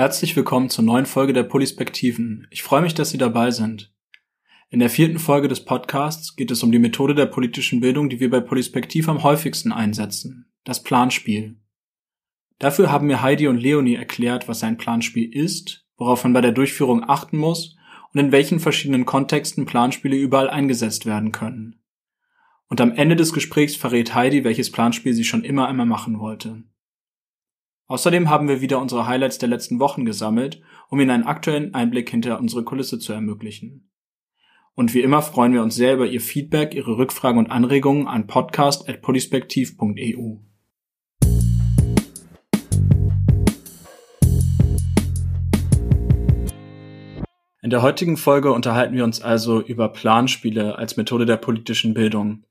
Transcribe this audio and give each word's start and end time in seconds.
Herzlich 0.00 0.34
willkommen 0.34 0.70
zur 0.70 0.82
neuen 0.82 1.04
Folge 1.04 1.34
der 1.34 1.42
Polispektiven. 1.42 2.46
Ich 2.48 2.62
freue 2.62 2.80
mich, 2.80 2.94
dass 2.94 3.10
Sie 3.10 3.18
dabei 3.18 3.50
sind. 3.50 3.92
In 4.70 4.78
der 4.78 4.88
vierten 4.88 5.18
Folge 5.18 5.46
des 5.46 5.66
Podcasts 5.66 6.36
geht 6.36 6.50
es 6.50 6.62
um 6.62 6.72
die 6.72 6.78
Methode 6.78 7.14
der 7.14 7.26
politischen 7.26 7.80
Bildung, 7.80 8.08
die 8.08 8.18
wir 8.18 8.30
bei 8.30 8.40
Polispektiv 8.40 9.10
am 9.10 9.22
häufigsten 9.22 9.72
einsetzen, 9.72 10.50
das 10.64 10.82
Planspiel. 10.82 11.58
Dafür 12.58 12.90
haben 12.90 13.08
mir 13.08 13.20
Heidi 13.20 13.46
und 13.46 13.58
Leonie 13.58 13.96
erklärt, 13.96 14.48
was 14.48 14.62
ein 14.62 14.78
Planspiel 14.78 15.30
ist, 15.30 15.84
worauf 15.98 16.24
man 16.24 16.32
bei 16.32 16.40
der 16.40 16.52
Durchführung 16.52 17.04
achten 17.06 17.36
muss 17.36 17.76
und 18.14 18.20
in 18.20 18.32
welchen 18.32 18.58
verschiedenen 18.58 19.04
Kontexten 19.04 19.66
Planspiele 19.66 20.16
überall 20.16 20.48
eingesetzt 20.48 21.04
werden 21.04 21.30
können. 21.30 21.78
Und 22.68 22.80
am 22.80 22.92
Ende 22.92 23.16
des 23.16 23.34
Gesprächs 23.34 23.76
verrät 23.76 24.14
Heidi, 24.14 24.44
welches 24.44 24.72
Planspiel 24.72 25.12
sie 25.12 25.24
schon 25.24 25.44
immer 25.44 25.68
einmal 25.68 25.84
machen 25.84 26.20
wollte. 26.20 26.62
Außerdem 27.90 28.30
haben 28.30 28.46
wir 28.46 28.60
wieder 28.60 28.80
unsere 28.80 29.08
Highlights 29.08 29.38
der 29.38 29.48
letzten 29.48 29.80
Wochen 29.80 30.04
gesammelt, 30.04 30.62
um 30.90 31.00
Ihnen 31.00 31.10
einen 31.10 31.24
aktuellen 31.24 31.74
Einblick 31.74 32.08
hinter 32.08 32.38
unsere 32.38 32.62
Kulisse 32.62 33.00
zu 33.00 33.12
ermöglichen. 33.12 33.90
Und 34.76 34.94
wie 34.94 35.00
immer 35.00 35.22
freuen 35.22 35.52
wir 35.52 35.60
uns 35.60 35.74
sehr 35.74 35.94
über 35.94 36.06
Ihr 36.06 36.20
Feedback, 36.20 36.72
Ihre 36.72 36.98
Rückfragen 36.98 37.40
und 37.40 37.50
Anregungen 37.50 38.06
an 38.06 38.28
podcast.polispektiv.eu. 38.28 40.36
In 47.60 47.70
der 47.70 47.82
heutigen 47.82 48.16
Folge 48.16 48.52
unterhalten 48.52 48.94
wir 48.94 49.02
uns 49.02 49.20
also 49.20 49.60
über 49.60 49.88
Planspiele 49.88 50.78
als 50.78 50.96
Methode 50.96 51.26
der 51.26 51.38
politischen 51.38 51.94
Bildung. 51.94 52.44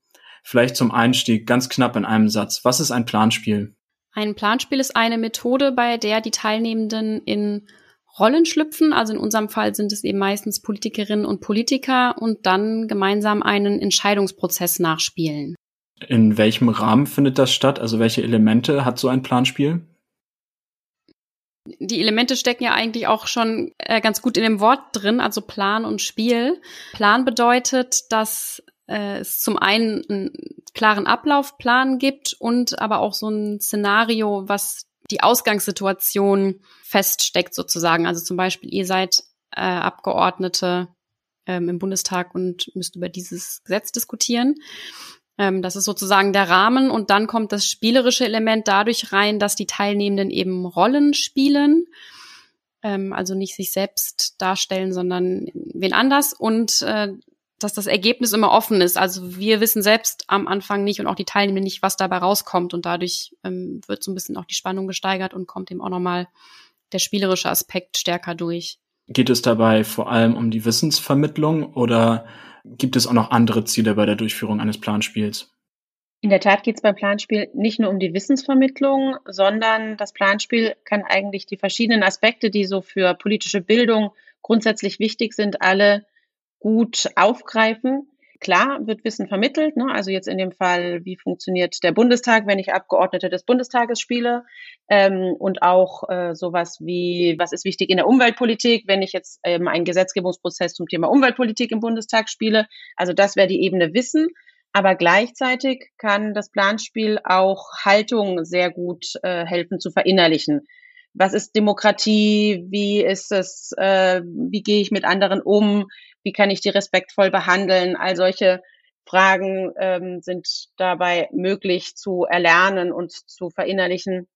Vielleicht 0.43 0.75
zum 0.75 0.91
Einstieg 0.91 1.47
ganz 1.47 1.69
knapp 1.69 1.95
in 1.95 2.03
einem 2.03 2.27
Satz. 2.27 2.65
Was 2.65 2.81
ist 2.81 2.91
ein 2.91 3.05
Planspiel? 3.05 3.77
Ein 4.13 4.35
Planspiel 4.35 4.79
ist 4.79 4.95
eine 4.95 5.17
Methode, 5.17 5.71
bei 5.71 5.97
der 5.97 6.21
die 6.21 6.31
Teilnehmenden 6.31 7.21
in 7.23 7.67
Rollen 8.17 8.45
schlüpfen. 8.45 8.91
Also 8.93 9.13
in 9.13 9.19
unserem 9.19 9.49
Fall 9.49 9.75
sind 9.75 9.91
es 9.91 10.03
eben 10.03 10.17
meistens 10.17 10.61
Politikerinnen 10.61 11.25
und 11.25 11.41
Politiker 11.41 12.15
und 12.19 12.45
dann 12.45 12.87
gemeinsam 12.87 13.43
einen 13.43 13.79
Entscheidungsprozess 13.79 14.79
nachspielen. 14.79 15.55
In 16.07 16.37
welchem 16.37 16.69
Rahmen 16.69 17.07
findet 17.07 17.37
das 17.37 17.51
statt? 17.51 17.79
Also 17.79 17.99
welche 17.99 18.23
Elemente 18.23 18.85
hat 18.85 18.99
so 18.99 19.09
ein 19.09 19.21
Planspiel? 19.21 19.81
Die 21.79 21.99
Elemente 21.99 22.35
stecken 22.35 22.63
ja 22.63 22.73
eigentlich 22.73 23.07
auch 23.07 23.27
schon 23.27 23.73
äh, 23.77 24.01
ganz 24.01 24.21
gut 24.21 24.37
in 24.37 24.43
dem 24.43 24.59
Wort 24.59 24.79
drin, 24.93 25.19
also 25.19 25.41
Plan 25.41 25.85
und 25.85 26.01
Spiel. 26.01 26.59
Plan 26.93 27.25
bedeutet, 27.25 28.11
dass 28.11 28.63
äh, 28.89 29.19
es 29.19 29.39
zum 29.39 29.57
einen 29.57 30.03
einen 30.09 30.31
klaren 30.73 31.07
Ablaufplan 31.07 31.99
gibt 31.99 32.35
und 32.39 32.79
aber 32.79 32.99
auch 32.99 33.13
so 33.13 33.29
ein 33.29 33.61
Szenario, 33.61 34.43
was 34.47 34.87
die 35.11 35.21
Ausgangssituation 35.21 36.61
feststeckt 36.83 37.53
sozusagen. 37.53 38.07
Also 38.07 38.23
zum 38.23 38.37
Beispiel, 38.37 38.73
ihr 38.73 38.85
seid 38.85 39.23
äh, 39.51 39.61
Abgeordnete 39.61 40.87
ähm, 41.45 41.69
im 41.69 41.79
Bundestag 41.79 42.35
und 42.35 42.71
müsst 42.75 42.95
über 42.95 43.09
dieses 43.09 43.63
Gesetz 43.63 43.91
diskutieren. 43.91 44.55
Ähm, 45.37 45.61
das 45.61 45.75
ist 45.75 45.85
sozusagen 45.85 46.33
der 46.33 46.49
Rahmen 46.49 46.91
und 46.91 47.09
dann 47.09 47.27
kommt 47.27 47.51
das 47.51 47.67
spielerische 47.67 48.25
Element 48.25 48.67
dadurch 48.67 49.11
rein, 49.11 49.39
dass 49.39 49.55
die 49.55 49.67
Teilnehmenden 49.67 50.29
eben 50.29 50.65
Rollen 50.65 51.13
spielen. 51.13 51.85
Ähm, 52.83 53.13
also 53.13 53.35
nicht 53.35 53.55
sich 53.55 53.71
selbst 53.71 54.35
darstellen, 54.39 54.93
sondern 54.93 55.47
wen 55.53 55.93
anders. 55.93 56.33
Und 56.33 56.81
äh, 56.81 57.13
dass 57.59 57.73
das 57.73 57.87
Ergebnis 57.87 58.33
immer 58.33 58.51
offen 58.51 58.81
ist. 58.81 58.97
Also 58.97 59.37
wir 59.37 59.61
wissen 59.61 59.81
selbst 59.81 60.23
am 60.27 60.47
Anfang 60.47 60.83
nicht 60.83 60.99
und 60.99 61.07
auch 61.07 61.15
die 61.15 61.25
Teilnehmer 61.25 61.59
nicht, 61.59 61.81
was 61.81 61.97
dabei 61.97 62.17
rauskommt. 62.17 62.73
Und 62.73 62.85
dadurch 62.85 63.35
ähm, 63.43 63.81
wird 63.87 64.03
so 64.03 64.11
ein 64.11 64.15
bisschen 64.15 64.37
auch 64.37 64.45
die 64.45 64.55
Spannung 64.55 64.87
gesteigert 64.87 65.33
und 65.33 65.47
kommt 65.47 65.71
eben 65.71 65.81
auch 65.81 65.89
nochmal 65.89 66.27
der 66.91 66.99
spielerische 66.99 67.49
Aspekt 67.49 67.97
stärker 67.97 68.35
durch. 68.35 68.79
Geht 69.07 69.29
es 69.29 69.41
dabei 69.41 69.83
vor 69.83 70.11
allem 70.11 70.35
um 70.35 70.51
die 70.51 70.65
Wissensvermittlung 70.65 71.73
oder 71.73 72.25
gibt 72.65 72.95
es 72.95 73.07
auch 73.07 73.13
noch 73.13 73.31
andere 73.31 73.63
Ziele 73.63 73.95
bei 73.95 74.05
der 74.05 74.15
Durchführung 74.15 74.59
eines 74.59 74.79
Planspiels? 74.79 75.51
In 76.21 76.29
der 76.29 76.41
Tat 76.41 76.63
geht 76.63 76.75
es 76.75 76.81
beim 76.81 76.95
Planspiel 76.95 77.49
nicht 77.53 77.79
nur 77.79 77.89
um 77.89 77.99
die 77.99 78.13
Wissensvermittlung, 78.13 79.15
sondern 79.25 79.95
das 79.95 80.11
Planspiel 80.11 80.75
kann 80.83 81.03
eigentlich 81.07 81.45
die 81.45 81.57
verschiedenen 81.57 82.03
Aspekte, 82.03 82.49
die 82.49 82.65
so 82.65 82.81
für 82.81 83.13
politische 83.13 83.61
Bildung 83.61 84.11
grundsätzlich 84.41 84.99
wichtig 84.99 85.33
sind, 85.33 85.61
alle 85.61 86.05
gut 86.59 87.07
aufgreifen. 87.15 88.07
Klar 88.39 88.87
wird 88.87 89.03
Wissen 89.03 89.27
vermittelt, 89.27 89.75
ne? 89.75 89.87
also 89.91 90.11
jetzt 90.11 90.29
in 90.29 90.37
dem 90.37 90.53
Fall, 90.53 91.03
wie 91.03 91.17
funktioniert 91.17 91.83
der 91.83 91.91
Bundestag, 91.91 92.47
wenn 92.47 92.57
ich 92.57 92.73
Abgeordnete 92.73 93.29
des 93.29 93.43
Bundestages 93.43 93.99
spiele 93.99 94.45
ähm, 94.87 95.35
und 95.37 95.61
auch 95.61 96.07
äh, 96.07 96.35
sowas 96.35 96.77
wie, 96.79 97.35
was 97.37 97.51
ist 97.51 97.65
wichtig 97.65 97.89
in 97.89 97.97
der 97.97 98.07
Umweltpolitik, 98.07 98.85
wenn 98.87 99.01
ich 99.01 99.11
jetzt 99.11 99.41
ähm, 99.43 99.67
einen 99.67 99.83
Gesetzgebungsprozess 99.83 100.73
zum 100.73 100.87
Thema 100.87 101.09
Umweltpolitik 101.09 101.71
im 101.71 101.81
Bundestag 101.81 102.29
spiele. 102.29 102.67
Also 102.95 103.11
das 103.11 103.35
wäre 103.35 103.47
die 103.47 103.61
Ebene 103.61 103.93
Wissen. 103.93 104.29
Aber 104.71 104.95
gleichzeitig 104.95 105.89
kann 105.97 106.33
das 106.33 106.49
Planspiel 106.49 107.19
auch 107.25 107.65
Haltung 107.83 108.45
sehr 108.45 108.69
gut 108.71 109.15
äh, 109.23 109.45
helfen 109.45 109.79
zu 109.81 109.91
verinnerlichen 109.91 110.61
was 111.13 111.33
ist 111.33 111.55
Demokratie, 111.55 112.65
wie 112.69 113.03
ist 113.03 113.31
es, 113.31 113.71
äh, 113.77 114.21
wie 114.23 114.61
gehe 114.61 114.81
ich 114.81 114.91
mit 114.91 115.05
anderen 115.05 115.41
um, 115.41 115.87
wie 116.23 116.33
kann 116.33 116.49
ich 116.49 116.61
die 116.61 116.69
respektvoll 116.69 117.31
behandeln, 117.31 117.95
all 117.95 118.15
solche 118.15 118.61
Fragen 119.05 119.73
ähm, 119.79 120.21
sind 120.21 120.47
dabei 120.77 121.29
möglich 121.31 121.95
zu 121.95 122.25
erlernen 122.29 122.91
und 122.91 123.11
zu 123.11 123.49
verinnerlichen. 123.49 124.27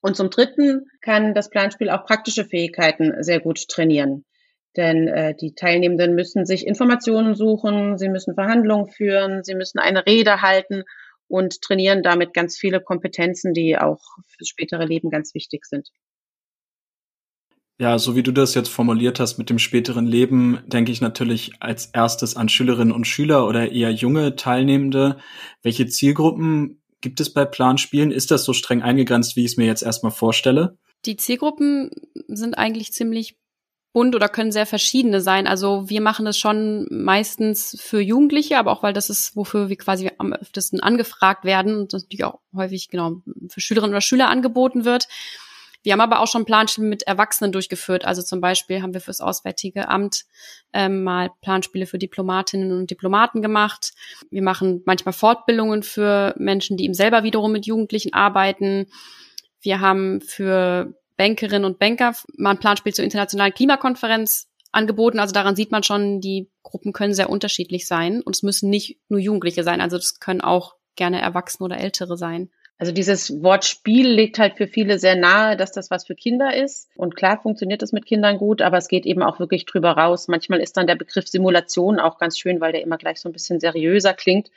Und 0.00 0.16
zum 0.16 0.30
Dritten 0.30 0.86
kann 1.02 1.34
das 1.34 1.50
Planspiel 1.50 1.90
auch 1.90 2.06
praktische 2.06 2.44
Fähigkeiten 2.44 3.22
sehr 3.22 3.40
gut 3.40 3.68
trainieren. 3.68 4.24
Denn 4.76 5.08
äh, 5.08 5.34
die 5.34 5.54
Teilnehmenden 5.54 6.14
müssen 6.14 6.46
sich 6.46 6.66
Informationen 6.66 7.34
suchen, 7.34 7.98
sie 7.98 8.08
müssen 8.08 8.34
Verhandlungen 8.34 8.86
führen, 8.86 9.42
sie 9.42 9.54
müssen 9.54 9.78
eine 9.78 10.06
Rede 10.06 10.40
halten 10.40 10.84
und 11.26 11.60
trainieren 11.60 12.02
damit 12.02 12.32
ganz 12.32 12.56
viele 12.56 12.80
Kompetenzen, 12.80 13.52
die 13.52 13.76
auch 13.76 14.00
fürs 14.26 14.48
spätere 14.48 14.84
Leben 14.84 15.10
ganz 15.10 15.34
wichtig 15.34 15.66
sind. 15.66 15.88
Ja, 17.80 17.96
so 18.00 18.16
wie 18.16 18.24
du 18.24 18.32
das 18.32 18.54
jetzt 18.54 18.70
formuliert 18.70 19.20
hast 19.20 19.38
mit 19.38 19.50
dem 19.50 19.60
späteren 19.60 20.04
Leben, 20.04 20.58
denke 20.66 20.90
ich 20.90 21.00
natürlich 21.00 21.52
als 21.60 21.86
erstes 21.86 22.34
an 22.34 22.48
Schülerinnen 22.48 22.92
und 22.92 23.06
Schüler 23.06 23.46
oder 23.46 23.70
eher 23.70 23.92
junge 23.92 24.34
Teilnehmende. 24.34 25.18
Welche 25.62 25.86
Zielgruppen 25.86 26.82
gibt 27.00 27.20
es 27.20 27.32
bei 27.32 27.44
Planspielen? 27.44 28.10
Ist 28.10 28.32
das 28.32 28.42
so 28.42 28.52
streng 28.52 28.82
eingegrenzt, 28.82 29.36
wie 29.36 29.44
ich 29.44 29.52
es 29.52 29.56
mir 29.56 29.66
jetzt 29.66 29.82
erstmal 29.82 30.10
vorstelle? 30.10 30.76
Die 31.04 31.16
Zielgruppen 31.16 31.92
sind 32.26 32.58
eigentlich 32.58 32.92
ziemlich 32.92 33.36
bunt 33.92 34.16
oder 34.16 34.28
können 34.28 34.50
sehr 34.50 34.66
verschiedene 34.66 35.20
sein. 35.20 35.46
Also 35.46 35.88
wir 35.88 36.00
machen 36.00 36.24
das 36.24 36.36
schon 36.36 36.88
meistens 36.90 37.76
für 37.80 38.00
Jugendliche, 38.00 38.58
aber 38.58 38.72
auch 38.72 38.82
weil 38.82 38.92
das 38.92 39.08
ist, 39.08 39.36
wofür 39.36 39.68
wir 39.68 39.76
quasi 39.76 40.10
am 40.18 40.32
öftesten 40.32 40.80
angefragt 40.80 41.44
werden 41.44 41.76
und 41.76 41.92
das 41.92 42.02
natürlich 42.02 42.24
auch 42.24 42.40
häufig 42.54 42.88
genau 42.88 43.22
für 43.48 43.60
Schülerinnen 43.60 43.94
oder 43.94 44.00
Schüler 44.00 44.28
angeboten 44.28 44.84
wird. 44.84 45.06
Wir 45.82 45.92
haben 45.92 46.00
aber 46.00 46.20
auch 46.20 46.26
schon 46.26 46.44
Planspiele 46.44 46.88
mit 46.88 47.04
Erwachsenen 47.04 47.52
durchgeführt. 47.52 48.04
Also 48.04 48.22
zum 48.22 48.40
Beispiel 48.40 48.82
haben 48.82 48.94
wir 48.94 49.00
fürs 49.00 49.20
Auswärtige 49.20 49.88
Amt 49.88 50.24
ähm, 50.72 51.04
mal 51.04 51.30
Planspiele 51.40 51.86
für 51.86 51.98
Diplomatinnen 51.98 52.72
und 52.72 52.90
Diplomaten 52.90 53.42
gemacht. 53.42 53.92
Wir 54.30 54.42
machen 54.42 54.82
manchmal 54.86 55.12
Fortbildungen 55.12 55.82
für 55.82 56.34
Menschen, 56.36 56.76
die 56.76 56.84
eben 56.84 56.94
selber 56.94 57.22
wiederum 57.22 57.52
mit 57.52 57.66
Jugendlichen 57.66 58.12
arbeiten. 58.12 58.86
Wir 59.60 59.80
haben 59.80 60.20
für 60.20 60.94
Bankerinnen 61.16 61.64
und 61.64 61.78
Banker 61.78 62.14
mal 62.36 62.50
ein 62.50 62.58
Planspiel 62.58 62.94
zur 62.94 63.04
internationalen 63.04 63.54
Klimakonferenz 63.54 64.48
angeboten. 64.72 65.18
Also 65.18 65.32
daran 65.32 65.56
sieht 65.56 65.72
man 65.72 65.82
schon, 65.82 66.20
die 66.20 66.50
Gruppen 66.62 66.92
können 66.92 67.14
sehr 67.14 67.30
unterschiedlich 67.30 67.86
sein 67.86 68.20
und 68.22 68.36
es 68.36 68.42
müssen 68.42 68.70
nicht 68.70 69.00
nur 69.08 69.20
Jugendliche 69.20 69.64
sein. 69.64 69.80
Also 69.80 69.96
das 69.96 70.20
können 70.20 70.40
auch 70.40 70.76
gerne 70.96 71.20
Erwachsene 71.20 71.64
oder 71.64 71.78
Ältere 71.78 72.16
sein. 72.16 72.50
Also 72.78 72.92
dieses 72.92 73.42
Wort 73.42 73.64
Spiel 73.64 74.08
legt 74.08 74.38
halt 74.38 74.56
für 74.56 74.68
viele 74.68 75.00
sehr 75.00 75.16
nahe, 75.16 75.56
dass 75.56 75.72
das 75.72 75.90
was 75.90 76.06
für 76.06 76.14
Kinder 76.14 76.56
ist. 76.56 76.88
Und 76.96 77.16
klar 77.16 77.40
funktioniert 77.42 77.82
das 77.82 77.92
mit 77.92 78.06
Kindern 78.06 78.38
gut, 78.38 78.62
aber 78.62 78.78
es 78.78 78.86
geht 78.86 79.04
eben 79.04 79.22
auch 79.22 79.40
wirklich 79.40 79.66
drüber 79.66 79.90
raus. 79.90 80.28
Manchmal 80.28 80.60
ist 80.60 80.76
dann 80.76 80.86
der 80.86 80.94
Begriff 80.94 81.26
Simulation 81.26 81.98
auch 81.98 82.18
ganz 82.18 82.38
schön, 82.38 82.60
weil 82.60 82.70
der 82.72 82.82
immer 82.82 82.96
gleich 82.96 83.18
so 83.18 83.28
ein 83.28 83.32
bisschen 83.32 83.58
seriöser 83.58 84.14
klingt. 84.14 84.50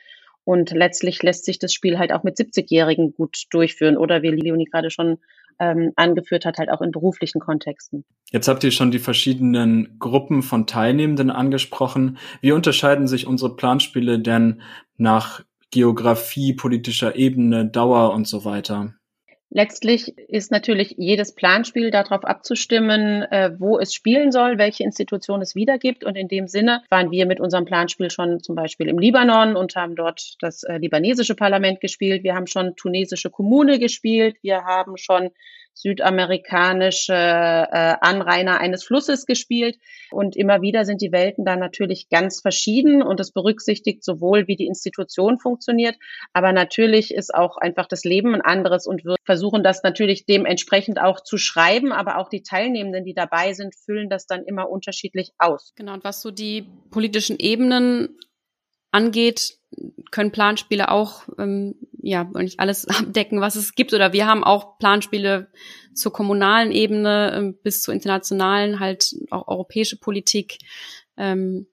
Und 0.43 0.71
letztlich 0.71 1.21
lässt 1.23 1.45
sich 1.45 1.57
das 1.57 1.73
Spiel 1.73 1.97
halt 1.97 2.11
auch 2.11 2.23
mit 2.23 2.37
70-Jährigen 2.37 3.13
gut 3.13 3.45
durchführen 3.49 3.97
oder 3.97 4.21
wie 4.21 4.29
Leonie 4.29 4.65
gerade 4.65 4.91
schon 4.91 5.17
ähm, 5.59 5.91
angeführt 5.95 6.45
hat, 6.45 6.57
halt 6.57 6.69
auch 6.69 6.81
in 6.81 6.91
beruflichen 6.91 7.39
Kontexten. 7.39 8.03
Jetzt 8.31 8.47
habt 8.47 8.63
ihr 8.63 8.71
schon 8.71 8.91
die 8.91 8.99
verschiedenen 8.99 9.97
Gruppen 9.99 10.41
von 10.41 10.65
Teilnehmenden 10.67 11.29
angesprochen. 11.29 12.17
Wie 12.41 12.51
unterscheiden 12.51 13.07
sich 13.07 13.27
unsere 13.27 13.55
Planspiele 13.55 14.19
denn 14.19 14.61
nach 14.97 15.43
Geografie, 15.71 16.53
politischer 16.53 17.15
Ebene, 17.15 17.65
Dauer 17.65 18.13
und 18.13 18.27
so 18.27 18.45
weiter. 18.45 18.93
Letztlich 19.53 20.17
ist 20.29 20.49
natürlich 20.49 20.95
jedes 20.97 21.35
Planspiel 21.35 21.91
darauf 21.91 22.23
abzustimmen, 22.23 23.23
äh, 23.23 23.51
wo 23.59 23.79
es 23.79 23.93
spielen 23.93 24.31
soll, 24.31 24.57
welche 24.57 24.85
Institution 24.85 25.41
es 25.41 25.55
wiedergibt. 25.55 26.05
Und 26.05 26.15
in 26.15 26.29
dem 26.29 26.47
Sinne 26.47 26.83
waren 26.89 27.11
wir 27.11 27.25
mit 27.25 27.41
unserem 27.41 27.65
Planspiel 27.65 28.09
schon 28.09 28.41
zum 28.41 28.55
Beispiel 28.55 28.87
im 28.87 28.97
Libanon 28.97 29.57
und 29.57 29.75
haben 29.75 29.97
dort 29.97 30.35
das 30.39 30.63
äh, 30.63 30.77
libanesische 30.77 31.35
Parlament 31.35 31.81
gespielt. 31.81 32.23
Wir 32.23 32.33
haben 32.33 32.47
schon 32.47 32.77
tunesische 32.77 33.29
Kommune 33.29 33.77
gespielt. 33.77 34.37
Wir 34.41 34.63
haben 34.63 34.95
schon 34.95 35.31
südamerikanische 35.73 37.13
äh, 37.13 37.95
Anrainer 38.01 38.59
eines 38.59 38.83
Flusses 38.83 39.25
gespielt. 39.25 39.77
Und 40.11 40.35
immer 40.35 40.61
wieder 40.61 40.85
sind 40.85 41.01
die 41.01 41.11
Welten 41.11 41.45
dann 41.45 41.59
natürlich 41.59 42.09
ganz 42.09 42.41
verschieden 42.41 43.01
und 43.01 43.19
es 43.19 43.31
berücksichtigt 43.31 44.03
sowohl, 44.03 44.47
wie 44.47 44.55
die 44.55 44.67
Institution 44.67 45.39
funktioniert, 45.39 45.95
aber 46.33 46.51
natürlich 46.51 47.13
ist 47.13 47.33
auch 47.33 47.57
einfach 47.57 47.87
das 47.87 48.03
Leben 48.03 48.35
ein 48.35 48.41
anderes 48.41 48.87
und 48.87 49.05
wir 49.05 49.15
versuchen 49.23 49.63
das 49.63 49.83
natürlich 49.83 50.25
dementsprechend 50.25 50.99
auch 50.99 51.21
zu 51.21 51.37
schreiben, 51.37 51.93
aber 51.93 52.17
auch 52.17 52.29
die 52.29 52.43
Teilnehmenden, 52.43 53.05
die 53.05 53.13
dabei 53.13 53.53
sind, 53.53 53.73
füllen 53.75 54.09
das 54.09 54.27
dann 54.27 54.43
immer 54.43 54.69
unterschiedlich 54.69 55.31
aus. 55.37 55.71
Genau, 55.75 55.93
und 55.93 56.03
was 56.03 56.21
so 56.21 56.31
die 56.31 56.65
politischen 56.89 57.37
Ebenen 57.39 58.17
angeht, 58.91 59.60
können 60.11 60.31
Planspiele 60.31 60.91
auch 60.91 61.27
ähm, 61.37 61.75
ja 62.01 62.23
nicht 62.23 62.59
alles 62.59 62.85
abdecken, 62.87 63.41
was 63.41 63.55
es 63.55 63.73
gibt. 63.73 63.93
Oder 63.93 64.13
wir 64.13 64.27
haben 64.27 64.43
auch 64.43 64.77
Planspiele 64.77 65.51
zur 65.93 66.13
kommunalen 66.13 66.71
Ebene 66.71 67.33
ähm, 67.35 67.57
bis 67.63 67.81
zur 67.81 67.93
internationalen, 67.93 68.79
halt 68.79 69.15
auch 69.29 69.47
europäische 69.47 69.97
Politik. 69.97 70.57
Ähm, 71.17 71.67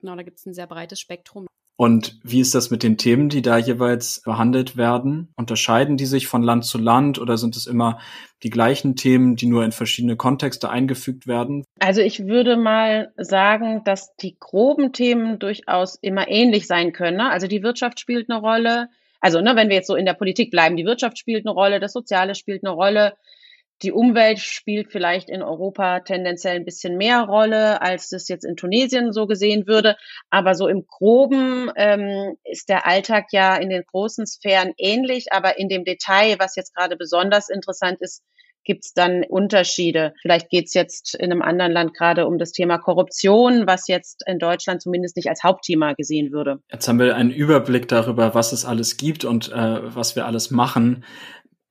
genau, 0.00 0.16
da 0.16 0.22
gibt 0.22 0.38
es 0.38 0.46
ein 0.46 0.54
sehr 0.54 0.66
breites 0.66 1.00
Spektrum. 1.00 1.46
Und 1.76 2.18
wie 2.22 2.40
ist 2.40 2.54
das 2.54 2.70
mit 2.70 2.82
den 2.82 2.96
Themen, 2.96 3.28
die 3.28 3.42
da 3.42 3.58
jeweils 3.58 4.22
behandelt 4.24 4.78
werden? 4.78 5.28
Unterscheiden 5.36 5.98
die 5.98 6.06
sich 6.06 6.26
von 6.26 6.42
Land 6.42 6.64
zu 6.64 6.78
Land 6.78 7.18
oder 7.18 7.36
sind 7.36 7.54
es 7.54 7.66
immer 7.66 7.98
die 8.42 8.48
gleichen 8.48 8.96
Themen, 8.96 9.36
die 9.36 9.46
nur 9.46 9.62
in 9.62 9.72
verschiedene 9.72 10.16
Kontexte 10.16 10.70
eingefügt 10.70 11.26
werden? 11.26 11.64
Also 11.78 12.00
ich 12.00 12.26
würde 12.26 12.56
mal 12.56 13.12
sagen, 13.18 13.82
dass 13.84 14.16
die 14.16 14.38
groben 14.38 14.92
Themen 14.92 15.38
durchaus 15.38 15.96
immer 15.96 16.28
ähnlich 16.28 16.66
sein 16.66 16.92
können. 16.92 17.18
Ne? 17.18 17.30
Also 17.30 17.46
die 17.46 17.62
Wirtschaft 17.62 18.00
spielt 18.00 18.30
eine 18.30 18.40
Rolle. 18.40 18.88
Also 19.20 19.42
ne, 19.42 19.54
wenn 19.54 19.68
wir 19.68 19.76
jetzt 19.76 19.88
so 19.88 19.96
in 19.96 20.06
der 20.06 20.14
Politik 20.14 20.50
bleiben, 20.50 20.76
die 20.76 20.86
Wirtschaft 20.86 21.18
spielt 21.18 21.46
eine 21.46 21.54
Rolle, 21.54 21.78
das 21.78 21.92
Soziale 21.92 22.34
spielt 22.34 22.64
eine 22.64 22.72
Rolle, 22.72 23.14
die 23.82 23.92
Umwelt 23.92 24.38
spielt 24.38 24.90
vielleicht 24.90 25.28
in 25.28 25.42
Europa 25.42 26.00
tendenziell 26.00 26.56
ein 26.56 26.64
bisschen 26.64 26.96
mehr 26.96 27.22
Rolle, 27.22 27.82
als 27.82 28.08
das 28.08 28.28
jetzt 28.28 28.44
in 28.44 28.56
Tunesien 28.56 29.12
so 29.12 29.26
gesehen 29.26 29.66
würde. 29.66 29.96
Aber 30.30 30.54
so 30.54 30.66
im 30.66 30.86
Groben 30.86 31.70
ähm, 31.76 32.36
ist 32.44 32.68
der 32.68 32.86
Alltag 32.86 33.26
ja 33.32 33.56
in 33.56 33.68
den 33.68 33.84
großen 33.84 34.26
Sphären 34.26 34.72
ähnlich. 34.78 35.32
Aber 35.32 35.58
in 35.58 35.68
dem 35.68 35.84
Detail, 35.84 36.36
was 36.38 36.56
jetzt 36.56 36.74
gerade 36.74 36.96
besonders 36.96 37.48
interessant 37.48 37.98
ist, 38.00 38.22
gibt 38.66 38.84
es 38.84 38.92
dann 38.92 39.24
Unterschiede. 39.24 40.12
Vielleicht 40.20 40.50
geht 40.50 40.66
es 40.66 40.74
jetzt 40.74 41.14
in 41.14 41.30
einem 41.30 41.40
anderen 41.40 41.72
Land 41.72 41.94
gerade 41.94 42.26
um 42.26 42.36
das 42.36 42.52
Thema 42.52 42.78
Korruption, 42.78 43.66
was 43.66 43.88
jetzt 43.88 44.24
in 44.26 44.38
Deutschland 44.38 44.82
zumindest 44.82 45.16
nicht 45.16 45.28
als 45.28 45.42
Hauptthema 45.42 45.94
gesehen 45.94 46.32
würde. 46.32 46.58
Jetzt 46.70 46.88
haben 46.88 46.98
wir 46.98 47.14
einen 47.14 47.30
Überblick 47.30 47.88
darüber, 47.88 48.34
was 48.34 48.52
es 48.52 48.64
alles 48.64 48.96
gibt 48.96 49.24
und 49.24 49.52
äh, 49.52 49.54
was 49.94 50.16
wir 50.16 50.26
alles 50.26 50.50
machen. 50.50 51.04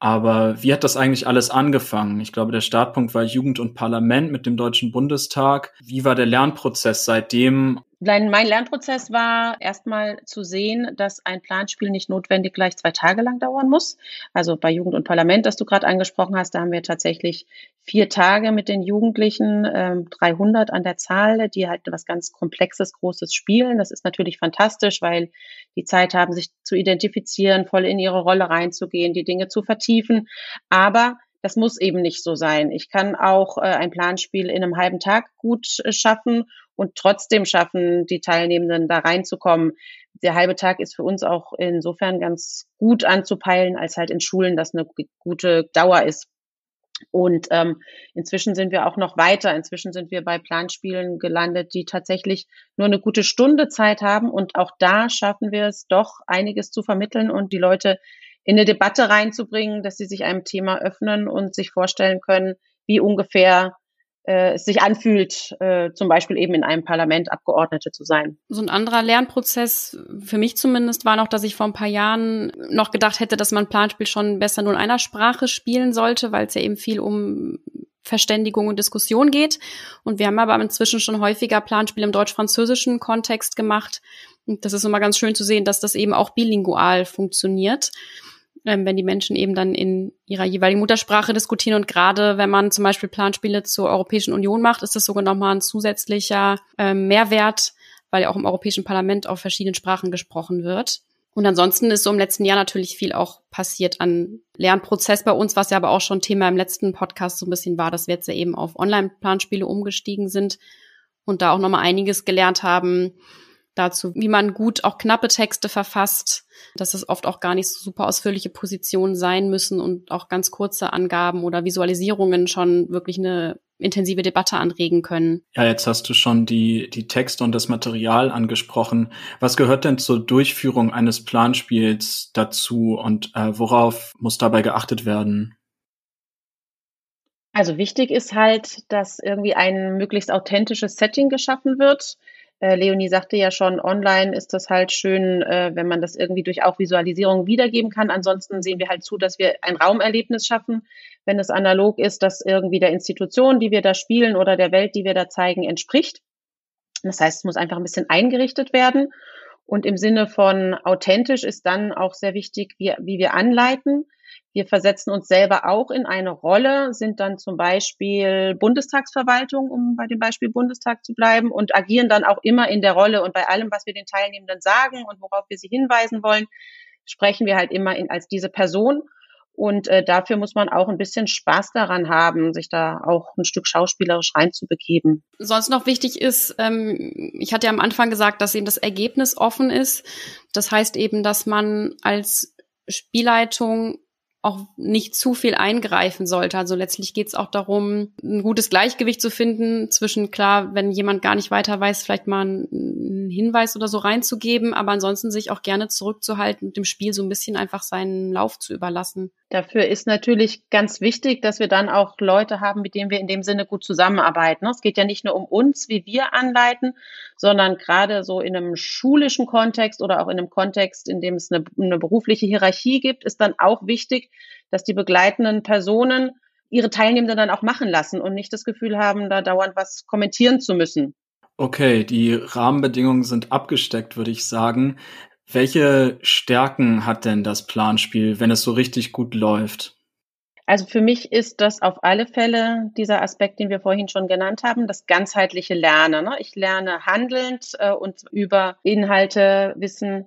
Aber 0.06 0.62
wie 0.62 0.72
hat 0.72 0.84
das 0.84 0.98
eigentlich 0.98 1.26
alles 1.26 1.50
angefangen? 1.50 2.20
Ich 2.20 2.32
glaube, 2.32 2.52
der 2.52 2.62
Startpunkt 2.62 3.16
war 3.16 3.24
Jugend 3.24 3.58
und 3.60 3.74
Parlament 3.74 4.32
mit 4.32 4.46
dem 4.46 4.56
Deutschen 4.56 4.92
Bundestag. 4.92 5.74
Wie 5.84 6.06
war 6.06 6.14
der 6.14 6.28
Lernprozess 6.28 7.06
seitdem? 7.06 7.80
Mein 8.06 8.30
Lernprozess 8.46 9.12
war 9.12 9.60
erstmal 9.60 10.20
zu 10.26 10.44
sehen, 10.44 10.96
dass 10.96 11.26
ein 11.26 11.42
Planspiel 11.42 11.90
nicht 11.90 12.08
notwendig 12.08 12.54
gleich 12.54 12.78
zwei 12.78 12.92
Tage 12.92 13.24
lang 13.24 13.40
dauern 13.40 13.68
muss. 13.68 13.98
Also 14.32 14.58
bei 14.58 14.70
Jugend 14.70 14.94
und 14.94 15.08
Parlament, 15.08 15.48
das 15.48 15.56
du 15.56 15.66
gerade 15.66 15.88
angesprochen 15.88 16.38
hast, 16.38 16.54
da 16.54 16.60
haben 16.60 16.72
wir 16.72 16.84
tatsächlich 16.84 17.48
vier 17.82 18.08
Tage 18.08 18.52
mit 18.52 18.70
den 18.70 18.84
Jugendlichen, 18.84 19.68
ähm, 19.74 20.08
300 20.12 20.72
an 20.72 20.84
der 20.84 20.98
Zahl, 20.98 21.50
die 21.50 21.68
halt 21.68 21.82
was 21.90 22.06
ganz 22.06 22.32
Komplexes, 22.32 22.94
Großes 22.94 23.34
spielen. 23.34 23.80
Das 23.80 23.90
ist 23.90 24.06
natürlich 24.06 24.38
fantastisch, 24.38 25.02
weil 25.02 25.32
die 25.76 25.84
Zeit 25.84 26.14
haben, 26.14 26.32
sich 26.32 26.50
zu 26.64 26.76
identifizieren, 26.76 27.66
voll 27.66 27.86
in 27.86 27.98
ihre 27.98 28.22
Rolle 28.22 28.50
reinzugehen, 28.50 29.14
die 29.14 29.24
Dinge 29.24 29.48
zu 29.48 29.64
vertiefen. 29.64 30.28
Aber 30.70 31.18
das 31.46 31.56
muss 31.56 31.80
eben 31.80 32.02
nicht 32.02 32.24
so 32.24 32.34
sein. 32.34 32.72
Ich 32.72 32.90
kann 32.90 33.14
auch 33.14 33.60
äh, 33.60 33.68
ein 33.68 33.92
Planspiel 33.92 34.50
in 34.50 34.64
einem 34.64 34.78
halben 34.78 35.00
Tag 35.00 35.26
gut 35.38 35.68
äh, 35.84 35.92
schaffen 35.92 36.46
und 36.76 36.96
trotzdem 36.96 37.46
schaffen, 37.46 38.08
die 38.08 38.20
Teilnehmenden 38.20 38.88
da 38.88 38.98
reinzukommen. 38.98 39.74
Der 40.24 40.34
halbe 40.34 40.56
Tag 40.56 40.80
ist 40.80 40.96
für 40.96 41.04
uns 41.04 41.22
auch 41.22 41.54
insofern 41.60 42.20
ganz 42.20 42.66
gut 42.80 43.04
anzupeilen, 43.04 43.78
als 43.78 43.96
halt 43.96 44.10
in 44.10 44.22
Schulen 44.22 44.58
das 44.58 44.74
eine 44.74 44.88
gute 45.20 45.70
Dauer 45.72 46.02
ist. 46.02 46.28
Und 47.12 47.50
ähm, 47.52 47.80
inzwischen 48.16 48.56
sind 48.56 48.72
wir 48.72 48.88
auch 48.88 48.98
noch 48.98 49.16
weiter. 49.16 49.56
Inzwischen 49.56 49.94
sind 49.94 50.10
wir 50.10 50.24
bei 50.24 50.40
Planspielen 50.40 51.20
gelandet, 51.20 51.76
die 51.76 51.86
tatsächlich 51.86 52.48
nur 52.76 52.86
eine 52.88 53.00
gute 53.00 53.22
Stunde 53.24 53.68
Zeit 53.68 54.02
haben. 54.02 54.32
Und 54.32 54.56
auch 54.56 54.72
da 54.80 55.12
schaffen 55.12 55.52
wir 55.52 55.68
es 55.68 55.86
doch, 55.86 56.22
einiges 56.26 56.72
zu 56.72 56.82
vermitteln 56.82 57.30
und 57.30 57.54
die 57.54 57.60
Leute 57.60 58.00
in 58.46 58.56
eine 58.56 58.66
Debatte 58.66 59.10
reinzubringen, 59.10 59.84
dass 59.84 59.98
sie 59.98 60.06
sich 60.06 60.24
einem 60.24 60.44
Thema 60.44 60.78
öffnen 60.78 61.28
und 61.28 61.54
sich 61.54 61.72
vorstellen 61.72 62.22
können, 62.22 62.54
wie 62.86 63.00
ungefähr 63.00 63.76
äh, 64.28 64.54
es 64.54 64.66
sich 64.66 64.82
anfühlt, 64.82 65.56
äh, 65.60 65.92
zum 65.94 66.08
Beispiel 66.08 66.38
eben 66.38 66.54
in 66.54 66.64
einem 66.64 66.84
Parlament 66.84 67.32
Abgeordnete 67.32 67.92
zu 67.92 68.04
sein. 68.04 68.38
So 68.48 68.62
ein 68.62 68.70
anderer 68.70 69.02
Lernprozess, 69.02 69.98
für 70.24 70.38
mich 70.38 70.58
zumindest, 70.58 71.06
war 71.06 71.16
noch, 71.16 71.28
dass 71.28 71.44
ich 71.44 71.56
vor 71.56 71.66
ein 71.66 71.74
paar 71.74 71.88
Jahren 71.88 72.52
noch 72.70 72.92
gedacht 72.92 73.20
hätte, 73.20 73.36
dass 73.36 73.52
man 73.52 73.68
Planspiel 73.68 74.08
schon 74.08 74.40
besser 74.40 74.62
nur 74.62 74.74
in 74.74 74.80
einer 74.80 75.00
Sprache 75.00 75.48
spielen 75.48 75.94
sollte, 75.94 76.32
weil 76.32 76.46
es 76.46 76.54
ja 76.54 76.62
eben 76.62 76.78
viel 76.78 77.00
um 77.00 77.60
Verständigung 78.04 78.68
und 78.68 78.78
Diskussion 78.78 79.32
geht. 79.32 79.60
Und 80.04 80.20
wir 80.20 80.28
haben 80.28 80.38
aber 80.38 80.62
inzwischen 80.62 81.00
schon 81.00 81.20
häufiger 81.20 81.62
Planspiele 81.62 82.06
im 82.06 82.12
deutsch-französischen 82.12 83.00
Kontext 83.00 83.56
gemacht. 83.56 84.02
Und 84.46 84.64
das 84.64 84.74
ist 84.74 84.84
immer 84.84 85.00
ganz 85.00 85.18
schön 85.18 85.34
zu 85.34 85.44
sehen, 85.44 85.66
dass 85.66 85.80
das 85.80 85.96
eben 85.96 86.14
auch 86.14 86.32
bilingual 86.32 87.06
funktioniert 87.06 87.92
ähm, 88.66 88.86
wenn 88.86 88.98
die 88.98 89.04
Menschen 89.04 89.36
eben 89.36 89.56
dann 89.56 89.76
in 89.76 90.12
ihrer 90.26 90.46
jeweiligen 90.46 90.80
Muttersprache 90.80 91.34
diskutieren. 91.34 91.76
Und 91.76 91.88
gerade 91.88 92.38
wenn 92.38 92.50
man 92.50 92.72
zum 92.72 92.84
Beispiel 92.84 93.10
Planspiele 93.10 93.64
zur 93.64 93.90
Europäischen 93.90 94.34
Union 94.34 94.62
macht, 94.62 94.84
ist 94.84 94.96
das 94.96 95.06
sogar 95.06 95.24
nochmal 95.24 95.56
ein 95.56 95.62
zusätzlicher 95.62 96.60
ähm, 96.78 97.08
Mehrwert, 97.08 97.74
weil 98.10 98.24
ja 98.24 98.30
auch 98.30 98.36
im 98.36 98.46
Europäischen 98.46 98.84
Parlament 98.84 99.28
auf 99.28 99.40
verschiedenen 99.40 99.76
Sprachen 99.76 100.12
gesprochen 100.12 100.64
wird. 100.64 101.02
Und 101.36 101.46
ansonsten 101.46 101.92
ist 101.92 102.04
so 102.04 102.12
im 102.12 102.18
letzten 102.18 102.46
Jahr 102.46 102.56
natürlich 102.56 102.98
viel 102.98 103.12
auch 103.12 103.42
passiert 103.52 104.00
an 104.00 104.40
Lernprozess 104.56 105.26
bei 105.26 105.34
uns, 105.34 105.58
was 105.58 105.70
ja 105.70 105.78
aber 105.78 105.90
auch 105.90 106.00
schon 106.00 106.22
Thema 106.22 106.48
im 106.48 106.56
letzten 106.56 106.94
Podcast 106.94 107.38
so 107.38 107.46
ein 107.46 107.50
bisschen 107.50 107.78
war, 107.78 107.92
dass 107.92 108.08
wir 108.08 108.16
jetzt 108.16 108.28
ja 108.30 108.34
eben 108.34 108.56
auf 108.56 108.80
Online-Planspiele 108.80 109.68
umgestiegen 109.68 110.30
sind 110.30 110.58
und 111.26 111.42
da 111.42 111.52
auch 111.52 111.60
nochmal 111.60 111.82
einiges 111.82 112.24
gelernt 112.24 112.64
haben, 112.64 113.14
dazu, 113.76 114.14
wie 114.16 114.28
man 114.28 114.54
gut 114.54 114.84
auch 114.84 114.98
knappe 114.98 115.28
Texte 115.28 115.70
verfasst, 115.70 116.46
dass 116.76 116.94
es 116.94 117.08
oft 117.08 117.28
auch 117.28 117.40
gar 117.40 117.56
nicht 117.56 117.70
so 117.70 117.80
super 117.80 118.08
ausführliche 118.08 118.50
Positionen 118.50 119.16
sein 119.16 119.50
müssen 119.50 119.80
und 119.80 120.12
auch 120.12 120.30
ganz 120.30 120.52
kurze 120.52 120.94
Angaben 120.94 121.44
oder 121.44 121.66
Visualisierungen 121.66 122.48
schon 122.48 122.90
wirklich 122.90 123.20
eine 123.20 123.60
intensive 123.78 124.22
Debatte 124.22 124.58
anregen 124.58 125.02
können. 125.02 125.42
Ja, 125.54 125.66
jetzt 125.66 125.86
hast 125.86 126.08
du 126.08 126.14
schon 126.14 126.46
die, 126.46 126.90
die 126.90 127.08
Texte 127.08 127.44
und 127.44 127.52
das 127.52 127.68
Material 127.68 128.32
angesprochen. 128.32 129.12
Was 129.40 129.58
gehört 129.58 129.84
denn 129.84 129.98
zur 129.98 130.26
Durchführung 130.26 130.94
eines 130.94 131.26
Planspiels 131.26 132.32
dazu 132.34 132.98
und 132.98 133.32
äh, 133.36 133.52
worauf 133.54 134.14
muss 134.18 134.38
dabei 134.38 134.62
geachtet 134.62 135.06
werden? 135.06 135.56
Also 137.52 137.78
wichtig 137.78 138.12
ist 138.12 138.34
halt, 138.34 138.92
dass 138.92 139.20
irgendwie 139.20 139.56
ein 139.56 139.96
möglichst 139.98 140.30
authentisches 140.30 140.98
Setting 140.98 141.30
geschaffen 141.30 141.80
wird. 141.80 142.18
Äh, 142.60 142.76
Leonie 142.76 143.10
sagte 143.10 143.36
ja 143.36 143.52
schon, 143.52 143.80
online 143.80 144.36
ist 144.36 144.54
das 144.54 144.70
halt 144.70 144.92
schön, 144.92 145.42
äh, 145.42 145.72
wenn 145.74 145.88
man 145.88 146.02
das 146.02 146.16
irgendwie 146.16 146.44
durch 146.44 146.64
auch 146.64 146.80
Visualisierung 146.80 147.48
wiedergeben 147.48 147.92
kann. 147.92 148.10
Ansonsten 148.10 148.62
sehen 148.62 148.80
wir 148.80 148.88
halt 148.88 149.04
zu, 149.04 149.18
dass 149.18 149.40
wir 149.40 149.56
ein 149.62 149.76
Raumerlebnis 149.76 150.46
schaffen, 150.46 150.88
wenn 151.26 151.40
es 151.40 151.50
analog 151.50 152.00
ist, 152.00 152.24
dass 152.24 152.42
irgendwie 152.42 152.80
der 152.80 152.92
Institution, 152.92 153.60
die 153.60 153.72
wir 153.72 153.82
da 153.82 153.94
spielen 153.94 154.36
oder 154.36 154.56
der 154.56 154.72
Welt, 154.72 154.96
die 154.96 155.04
wir 155.04 155.14
da 155.14 155.28
zeigen, 155.30 155.64
entspricht. 155.64 156.22
Das 157.04 157.20
heißt, 157.20 157.40
es 157.40 157.44
muss 157.44 157.58
einfach 157.58 157.78
ein 157.78 157.84
bisschen 157.84 158.10
eingerichtet 158.10 158.74
werden. 158.74 159.12
Und 159.66 159.86
im 159.86 159.98
Sinne 159.98 160.28
von 160.28 160.76
authentisch 160.76 161.44
ist 161.44 161.66
dann 161.66 161.92
auch 161.92 162.14
sehr 162.14 162.34
wichtig, 162.34 162.76
wie, 162.78 162.94
wie 163.00 163.18
wir 163.18 163.34
anleiten. 163.34 164.06
Wir 164.56 164.66
versetzen 164.66 165.12
uns 165.12 165.28
selber 165.28 165.68
auch 165.68 165.92
in 165.92 166.06
eine 166.06 166.30
Rolle, 166.30 166.94
sind 166.94 167.20
dann 167.20 167.38
zum 167.38 167.58
Beispiel 167.58 168.56
Bundestagsverwaltung, 168.56 169.70
um 169.70 169.98
bei 169.98 170.08
dem 170.08 170.18
Beispiel 170.18 170.50
Bundestag 170.50 171.04
zu 171.04 171.14
bleiben, 171.14 171.52
und 171.52 171.76
agieren 171.76 172.08
dann 172.08 172.24
auch 172.24 172.38
immer 172.42 172.70
in 172.70 172.80
der 172.82 172.94
Rolle. 172.94 173.22
Und 173.22 173.34
bei 173.34 173.50
allem, 173.50 173.68
was 173.70 173.86
wir 173.86 173.94
den 173.94 174.06
Teilnehmenden 174.06 174.62
sagen 174.62 175.04
und 175.04 175.20
worauf 175.20 175.44
wir 175.50 175.58
sie 175.58 175.68
hinweisen 175.68 176.24
wollen, 176.24 176.46
sprechen 177.04 177.46
wir 177.46 177.58
halt 177.58 177.74
immer 177.74 177.98
in, 177.98 178.10
als 178.10 178.30
diese 178.30 178.48
Person. 178.48 179.02
Und 179.52 179.90
äh, 179.90 180.06
dafür 180.06 180.38
muss 180.38 180.56
man 180.56 180.70
auch 180.70 180.88
ein 180.88 180.98
bisschen 180.98 181.28
Spaß 181.28 181.72
daran 181.74 182.08
haben, 182.08 182.54
sich 182.54 182.70
da 182.70 183.02
auch 183.06 183.36
ein 183.38 183.44
Stück 183.44 183.68
schauspielerisch 183.68 184.32
reinzubegeben. 184.36 185.26
Sonst 185.38 185.68
noch 185.68 185.86
wichtig 185.86 186.22
ist, 186.22 186.56
ähm, 186.60 187.34
ich 187.38 187.54
hatte 187.54 187.68
ja 187.68 187.74
am 187.74 187.82
Anfang 187.82 188.10
gesagt, 188.10 188.42
dass 188.42 188.56
eben 188.56 188.66
das 188.66 188.78
Ergebnis 188.78 189.36
offen 189.36 189.70
ist. 189.70 190.06
Das 190.54 190.72
heißt 190.72 190.96
eben, 190.96 191.24
dass 191.24 191.46
man 191.46 191.96
als 192.04 192.56
Spielleitung 192.88 193.98
auch 194.46 194.60
nicht 194.78 195.16
zu 195.16 195.34
viel 195.34 195.56
eingreifen 195.56 196.28
sollte. 196.28 196.60
Also 196.60 196.76
letztlich 196.76 197.16
geht 197.16 197.28
es 197.28 197.34
auch 197.34 197.50
darum, 197.50 198.14
ein 198.24 198.44
gutes 198.44 198.70
Gleichgewicht 198.70 199.20
zu 199.20 199.32
finden 199.32 199.90
zwischen, 199.90 200.30
klar, 200.30 200.76
wenn 200.76 200.92
jemand 200.92 201.24
gar 201.24 201.34
nicht 201.34 201.50
weiter 201.50 201.80
weiß, 201.80 202.04
vielleicht 202.04 202.28
mal 202.28 202.42
einen 202.42 203.30
Hinweis 203.32 203.76
oder 203.76 203.88
so 203.88 203.98
reinzugeben, 203.98 204.76
aber 204.76 204.92
ansonsten 204.92 205.32
sich 205.32 205.50
auch 205.50 205.64
gerne 205.64 205.88
zurückzuhalten 205.88 206.68
und 206.68 206.78
dem 206.78 206.84
Spiel 206.84 207.12
so 207.12 207.24
ein 207.24 207.30
bisschen 207.30 207.58
einfach 207.58 207.82
seinen 207.82 208.32
Lauf 208.32 208.60
zu 208.60 208.76
überlassen. 208.76 209.32
Dafür 209.56 209.88
ist 209.88 210.06
natürlich 210.06 210.70
ganz 210.70 211.00
wichtig, 211.00 211.42
dass 211.42 211.60
wir 211.60 211.70
dann 211.70 211.88
auch 211.88 212.16
Leute 212.20 212.60
haben, 212.60 212.82
mit 212.82 212.94
denen 212.94 213.10
wir 213.10 213.22
in 213.22 213.28
dem 213.28 213.42
Sinne 213.42 213.66
gut 213.66 213.86
zusammenarbeiten. 213.86 214.68
Es 214.68 214.82
geht 214.82 214.98
ja 214.98 215.06
nicht 215.06 215.24
nur 215.24 215.34
um 215.34 215.46
uns, 215.46 215.88
wie 215.88 216.06
wir 216.06 216.34
anleiten, 216.34 216.92
sondern 217.38 217.78
gerade 217.78 218.26
so 218.26 218.42
in 218.42 218.54
einem 218.54 218.76
schulischen 218.76 219.46
Kontext 219.46 220.02
oder 220.02 220.22
auch 220.22 220.28
in 220.28 220.38
einem 220.38 220.50
Kontext, 220.50 221.08
in 221.08 221.22
dem 221.22 221.36
es 221.36 221.54
eine, 221.54 221.64
eine 221.80 221.98
berufliche 221.98 222.46
Hierarchie 222.46 223.00
gibt, 223.00 223.24
ist 223.24 223.40
dann 223.40 223.54
auch 223.58 223.88
wichtig, 223.88 224.30
dass 224.72 224.84
die 224.84 224.94
begleitenden 224.94 225.64
Personen 225.64 226.32
ihre 226.70 226.90
Teilnehmenden 226.90 227.38
dann 227.38 227.50
auch 227.50 227.62
machen 227.62 227.88
lassen 227.88 228.20
und 228.20 228.34
nicht 228.34 228.52
das 228.52 228.66
Gefühl 228.66 228.98
haben, 228.98 229.30
da 229.30 229.42
dauernd 229.42 229.78
was 229.78 230.06
kommentieren 230.06 230.60
zu 230.60 230.74
müssen. 230.74 231.16
Okay, 231.56 232.04
die 232.04 232.34
Rahmenbedingungen 232.34 233.24
sind 233.24 233.54
abgesteckt, 233.54 234.18
würde 234.18 234.32
ich 234.32 234.44
sagen. 234.44 234.98
Welche 235.52 236.18
Stärken 236.22 237.06
hat 237.06 237.26
denn 237.26 237.44
das 237.44 237.68
Planspiel, 237.68 238.40
wenn 238.40 238.52
es 238.52 238.62
so 238.62 238.72
richtig 238.72 239.12
gut 239.12 239.36
läuft? 239.36 239.96
Also 240.66 240.88
für 240.88 241.02
mich 241.02 241.32
ist 241.32 241.62
das 241.62 241.84
auf 241.84 242.04
alle 242.04 242.26
Fälle 242.26 242.92
dieser 242.98 243.22
Aspekt, 243.22 243.60
den 243.60 243.70
wir 243.70 243.80
vorhin 243.80 244.08
schon 244.08 244.28
genannt 244.28 244.64
haben, 244.64 244.88
das 244.88 245.06
ganzheitliche 245.06 245.76
Lernen. 245.76 246.26
Ne? 246.26 246.38
Ich 246.40 246.56
lerne 246.56 247.06
handelnd 247.06 247.74
äh, 247.78 247.92
und 247.92 248.24
über 248.32 248.78
Inhalte 248.82 249.76
Wissen. 249.78 250.26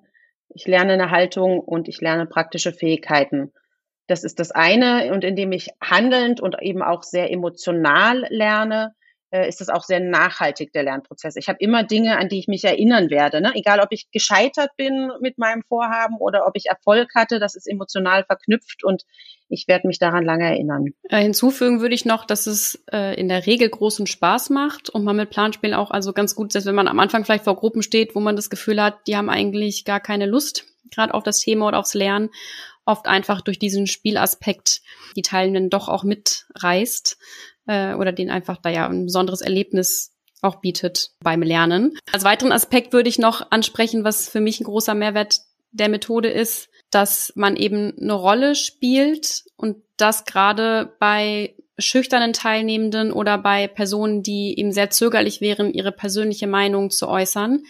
Ich 0.49 0.67
lerne 0.67 0.93
eine 0.93 1.11
Haltung 1.11 1.59
und 1.59 1.89
ich 1.89 2.01
lerne 2.01 2.27
praktische 2.27 2.73
Fähigkeiten. 2.73 3.53
Das 4.07 4.23
ist 4.23 4.39
das 4.39 4.53
eine. 4.53 5.13
Und 5.13 5.25
indem 5.25 5.51
ich 5.51 5.71
handelnd 5.81 6.41
und 6.41 6.63
eben 6.63 6.83
auch 6.83 7.03
sehr 7.03 7.33
emotional 7.33 8.27
lerne, 8.31 8.95
ist 9.31 9.61
das 9.61 9.69
auch 9.69 9.83
sehr 9.83 10.01
nachhaltig, 10.01 10.73
der 10.73 10.85
Lernprozess. 10.85 11.37
Ich 11.37 11.49
habe 11.49 11.59
immer 11.61 11.85
Dinge, 11.85 12.19
an 12.19 12.29
die 12.29 12.39
ich 12.39 12.49
mich 12.49 12.65
erinnern 12.65 13.11
werde. 13.11 13.41
Ne? 13.41 13.53
Egal, 13.55 13.81
ob 13.81 13.89
ich 13.91 14.11
gescheitert 14.11 14.71
bin 14.77 15.11
mit 15.21 15.39
meinem 15.39 15.63
Vorhaben 15.69 16.17
oder 16.17 16.47
ob 16.47 16.53
ich 16.55 16.67
Erfolg 16.67 17.11
hatte, 17.15 17.39
das 17.39 17.55
ist 17.55 17.67
emotional 17.67 18.25
verknüpft 18.25 18.85
und 18.85 19.05
ich 19.49 19.67
werde 19.69 19.87
mich 19.87 19.99
daran 19.99 20.25
lange 20.25 20.45
erinnern. 20.45 20.87
Äh, 21.09 21.23
hinzufügen 21.23 21.81
würde 21.81 21.95
ich 21.95 22.05
noch, 22.05 22.25
dass 22.25 22.47
es 22.47 22.83
äh, 22.93 23.19
in 23.19 23.29
der 23.29 23.47
Regel 23.47 23.69
großen 23.69 24.07
Spaß 24.07 24.51
macht 24.51 24.91
und 24.91 25.05
man 25.05 25.17
mit 25.17 25.31
Planspielen 25.31 25.75
auch 25.75 25.91
also 25.91 26.13
ganz 26.13 26.35
gut 26.35 26.55
ist, 26.55 26.67
wenn 26.67 26.75
man 26.75 26.89
am 26.89 27.01
Anfang 27.01 27.25
vielleicht 27.25 27.45
vor 27.45 27.57
Gruppen 27.57 27.83
steht, 27.83 28.15
wo 28.15 28.21
man 28.21 28.37
das 28.37 28.51
Gefühl 28.51 28.83
hat, 28.83 29.07
die 29.07 29.17
haben 29.17 29.31
eigentlich 29.31 29.85
gar 29.85 30.01
keine 30.01 30.27
Lust 30.27 30.65
gerade 30.91 31.15
auf 31.15 31.23
das 31.23 31.41
Thema 31.41 31.69
oder 31.69 31.79
aufs 31.79 31.95
Lernen 31.95 32.31
oft 32.89 33.07
einfach 33.07 33.43
durch 33.43 33.59
diesen 33.59 33.87
Spielaspekt 33.87 34.81
die 35.15 35.23
Teilnehmenden 35.23 35.71
doch 35.71 35.89
auch 35.89 36.05
mitreißt 36.05 37.19
äh, 37.67 37.95
oder 37.95 38.13
den 38.13 38.31
einfach 38.31 38.57
da 38.57 38.71
ja 38.71 38.89
ein 38.89 39.05
besonderes 39.05 39.43
Erlebnis 39.43 40.15
auch 40.41 40.57
bietet 40.57 41.11
beim 41.21 41.43
Lernen. 41.43 41.99
Als 42.13 42.25
weiteren 42.25 42.53
Aspekt 42.53 42.93
würde 42.93 43.09
ich 43.09 43.19
noch 43.19 43.51
ansprechen, 43.51 44.05
was 44.05 44.29
für 44.29 44.41
mich 44.41 44.61
ein 44.61 44.65
großer 44.65 44.95
Mehrwert 44.95 45.41
der 45.71 45.89
Methode 45.89 46.31
ist, 46.31 46.71
dass 46.91 47.33
man 47.37 47.57
eben 47.57 47.93
eine 48.01 48.15
Rolle 48.15 48.55
spielt 48.55 49.45
und 49.57 49.77
das 49.97 50.25
gerade 50.25 50.93
bei 50.99 51.55
schüchternen 51.79 52.33
Teilnehmenden 52.33 53.13
oder 53.13 53.39
bei 53.39 53.69
Personen, 53.69 54.23
die 54.23 54.59
eben 54.59 54.73
sehr 54.73 54.91
zögerlich 54.91 55.41
wären, 55.41 55.73
ihre 55.73 55.93
persönliche 55.93 56.47
Meinung 56.47 56.91
zu 56.91 57.09
äußern, 57.09 57.63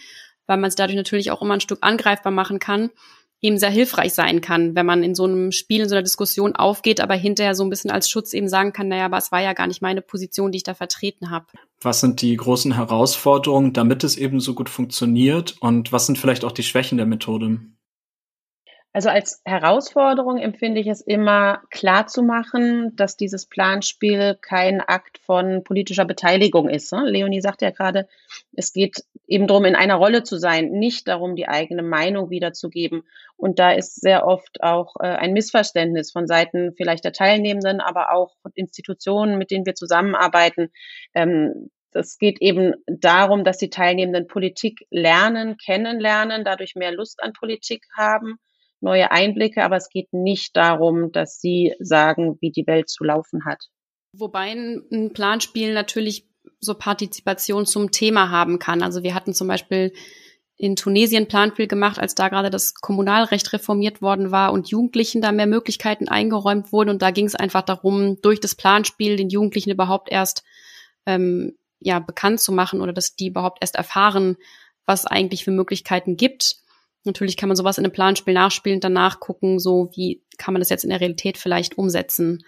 weil 0.47 0.57
man 0.57 0.69
es 0.69 0.75
dadurch 0.75 0.95
natürlich 0.95 1.31
auch 1.31 1.41
immer 1.41 1.53
ein 1.53 1.61
Stück 1.61 1.79
angreifbar 1.81 2.31
machen 2.31 2.59
kann, 2.59 2.89
eben 3.41 3.57
sehr 3.57 3.69
hilfreich 3.69 4.13
sein 4.13 4.41
kann, 4.41 4.75
wenn 4.75 4.85
man 4.85 5.03
in 5.03 5.15
so 5.15 5.23
einem 5.25 5.51
Spiel, 5.51 5.81
in 5.81 5.89
so 5.89 5.95
einer 5.95 6.03
Diskussion 6.03 6.55
aufgeht, 6.55 6.99
aber 6.99 7.13
hinterher 7.13 7.55
so 7.55 7.63
ein 7.63 7.69
bisschen 7.69 7.91
als 7.91 8.09
Schutz 8.09 8.33
eben 8.33 8.49
sagen 8.49 8.73
kann, 8.73 8.89
naja, 8.89 9.05
aber 9.05 9.17
es 9.17 9.31
war 9.31 9.41
ja 9.41 9.53
gar 9.53 9.67
nicht 9.67 9.81
meine 9.81 10.01
Position, 10.01 10.51
die 10.51 10.57
ich 10.57 10.63
da 10.63 10.73
vertreten 10.73 11.29
habe. 11.29 11.45
Was 11.81 12.01
sind 12.01 12.21
die 12.21 12.35
großen 12.35 12.75
Herausforderungen, 12.75 13.73
damit 13.73 14.03
es 14.03 14.17
eben 14.17 14.39
so 14.39 14.55
gut 14.55 14.69
funktioniert? 14.69 15.55
Und 15.61 15.91
was 15.93 16.05
sind 16.05 16.17
vielleicht 16.17 16.43
auch 16.43 16.51
die 16.51 16.63
Schwächen 16.63 16.97
der 16.97 17.07
Methode? 17.07 17.59
Also 18.91 19.09
als 19.09 19.39
Herausforderung 19.45 20.39
empfinde 20.39 20.81
ich 20.81 20.87
es 20.87 21.01
immer 21.01 21.61
klar 21.69 22.07
zu 22.07 22.23
machen, 22.23 22.95
dass 22.95 23.17
dieses 23.17 23.45
Planspiel 23.45 24.35
kein 24.41 24.81
Akt 24.81 25.19
von 25.19 25.63
politischer 25.63 26.05
Beteiligung 26.05 26.69
ist. 26.69 26.91
Ne? 26.91 27.03
Leonie 27.07 27.41
sagt 27.41 27.61
ja 27.61 27.69
gerade, 27.69 28.07
es 28.53 28.73
geht 28.73 29.03
eben 29.27 29.45
darum, 29.45 29.65
in 29.65 29.75
einer 29.75 29.93
Rolle 29.95 30.23
zu 30.23 30.37
sein, 30.37 30.71
nicht 30.71 31.07
darum, 31.07 31.35
die 31.35 31.47
eigene 31.47 31.83
Meinung 31.83 32.31
wiederzugeben. 32.31 33.03
Und 33.37 33.59
da 33.59 33.71
ist 33.71 34.01
sehr 34.01 34.25
oft 34.25 34.63
auch 34.63 34.95
äh, 34.99 35.05
ein 35.05 35.33
Missverständnis 35.33 36.11
von 36.11 36.25
Seiten 36.25 36.73
vielleicht 36.75 37.05
der 37.05 37.13
Teilnehmenden, 37.13 37.81
aber 37.81 38.11
auch 38.11 38.37
Institutionen, 38.55 39.37
mit 39.37 39.51
denen 39.51 39.67
wir 39.67 39.75
zusammenarbeiten. 39.75 40.71
Ähm, 41.13 41.69
es 41.91 42.17
geht 42.17 42.41
eben 42.41 42.73
darum, 42.87 43.43
dass 43.43 43.57
die 43.59 43.69
Teilnehmenden 43.69 44.25
Politik 44.25 44.87
lernen, 44.89 45.57
kennenlernen, 45.57 46.43
dadurch 46.43 46.73
mehr 46.73 46.91
Lust 46.91 47.21
an 47.21 47.33
Politik 47.33 47.85
haben 47.95 48.39
neue 48.81 49.11
Einblicke, 49.11 49.63
aber 49.63 49.77
es 49.77 49.89
geht 49.89 50.13
nicht 50.13 50.55
darum, 50.55 51.11
dass 51.11 51.39
sie 51.39 51.73
sagen, 51.79 52.37
wie 52.41 52.51
die 52.51 52.67
Welt 52.67 52.89
zu 52.89 53.03
laufen 53.03 53.45
hat. 53.45 53.65
Wobei 54.13 54.51
ein 54.51 55.11
Planspiel 55.13 55.73
natürlich 55.73 56.27
so 56.59 56.73
Partizipation 56.73 57.65
zum 57.65 57.91
Thema 57.91 58.29
haben 58.29 58.59
kann. 58.59 58.81
Also 58.81 59.03
wir 59.03 59.13
hatten 59.13 59.33
zum 59.33 59.47
Beispiel 59.47 59.93
in 60.57 60.75
Tunesien 60.75 61.27
Planspiel 61.27 61.67
gemacht, 61.67 61.99
als 61.99 62.15
da 62.15 62.27
gerade 62.27 62.49
das 62.49 62.73
Kommunalrecht 62.73 63.53
reformiert 63.53 64.01
worden 64.01 64.31
war 64.31 64.51
und 64.51 64.69
Jugendlichen 64.69 65.21
da 65.21 65.31
mehr 65.31 65.47
Möglichkeiten 65.47 66.09
eingeräumt 66.09 66.73
wurden. 66.73 66.89
Und 66.89 67.01
da 67.01 67.11
ging 67.11 67.25
es 67.25 67.35
einfach 67.35 67.61
darum, 67.61 68.21
durch 68.21 68.41
das 68.41 68.55
Planspiel 68.55 69.15
den 69.15 69.29
Jugendlichen 69.29 69.71
überhaupt 69.71 70.11
erst 70.11 70.43
ähm, 71.05 71.57
ja 71.79 71.99
bekannt 71.99 72.41
zu 72.41 72.51
machen 72.51 72.81
oder 72.81 72.91
dass 72.91 73.15
die 73.15 73.27
überhaupt 73.27 73.59
erst 73.61 73.75
erfahren, 73.75 74.35
was 74.85 75.05
eigentlich 75.05 75.45
für 75.45 75.51
Möglichkeiten 75.51 76.17
gibt. 76.17 76.57
Natürlich 77.05 77.37
kann 77.37 77.49
man 77.49 77.55
sowas 77.55 77.77
in 77.77 77.85
einem 77.85 77.93
Planspiel 77.93 78.33
nachspielen 78.33 78.77
und 78.77 78.83
dann 78.83 78.93
nachgucken, 78.93 79.59
so 79.59 79.89
wie 79.95 80.21
kann 80.37 80.53
man 80.53 80.61
das 80.61 80.69
jetzt 80.69 80.83
in 80.83 80.89
der 80.89 81.01
Realität 81.01 81.37
vielleicht 81.37 81.77
umsetzen. 81.77 82.43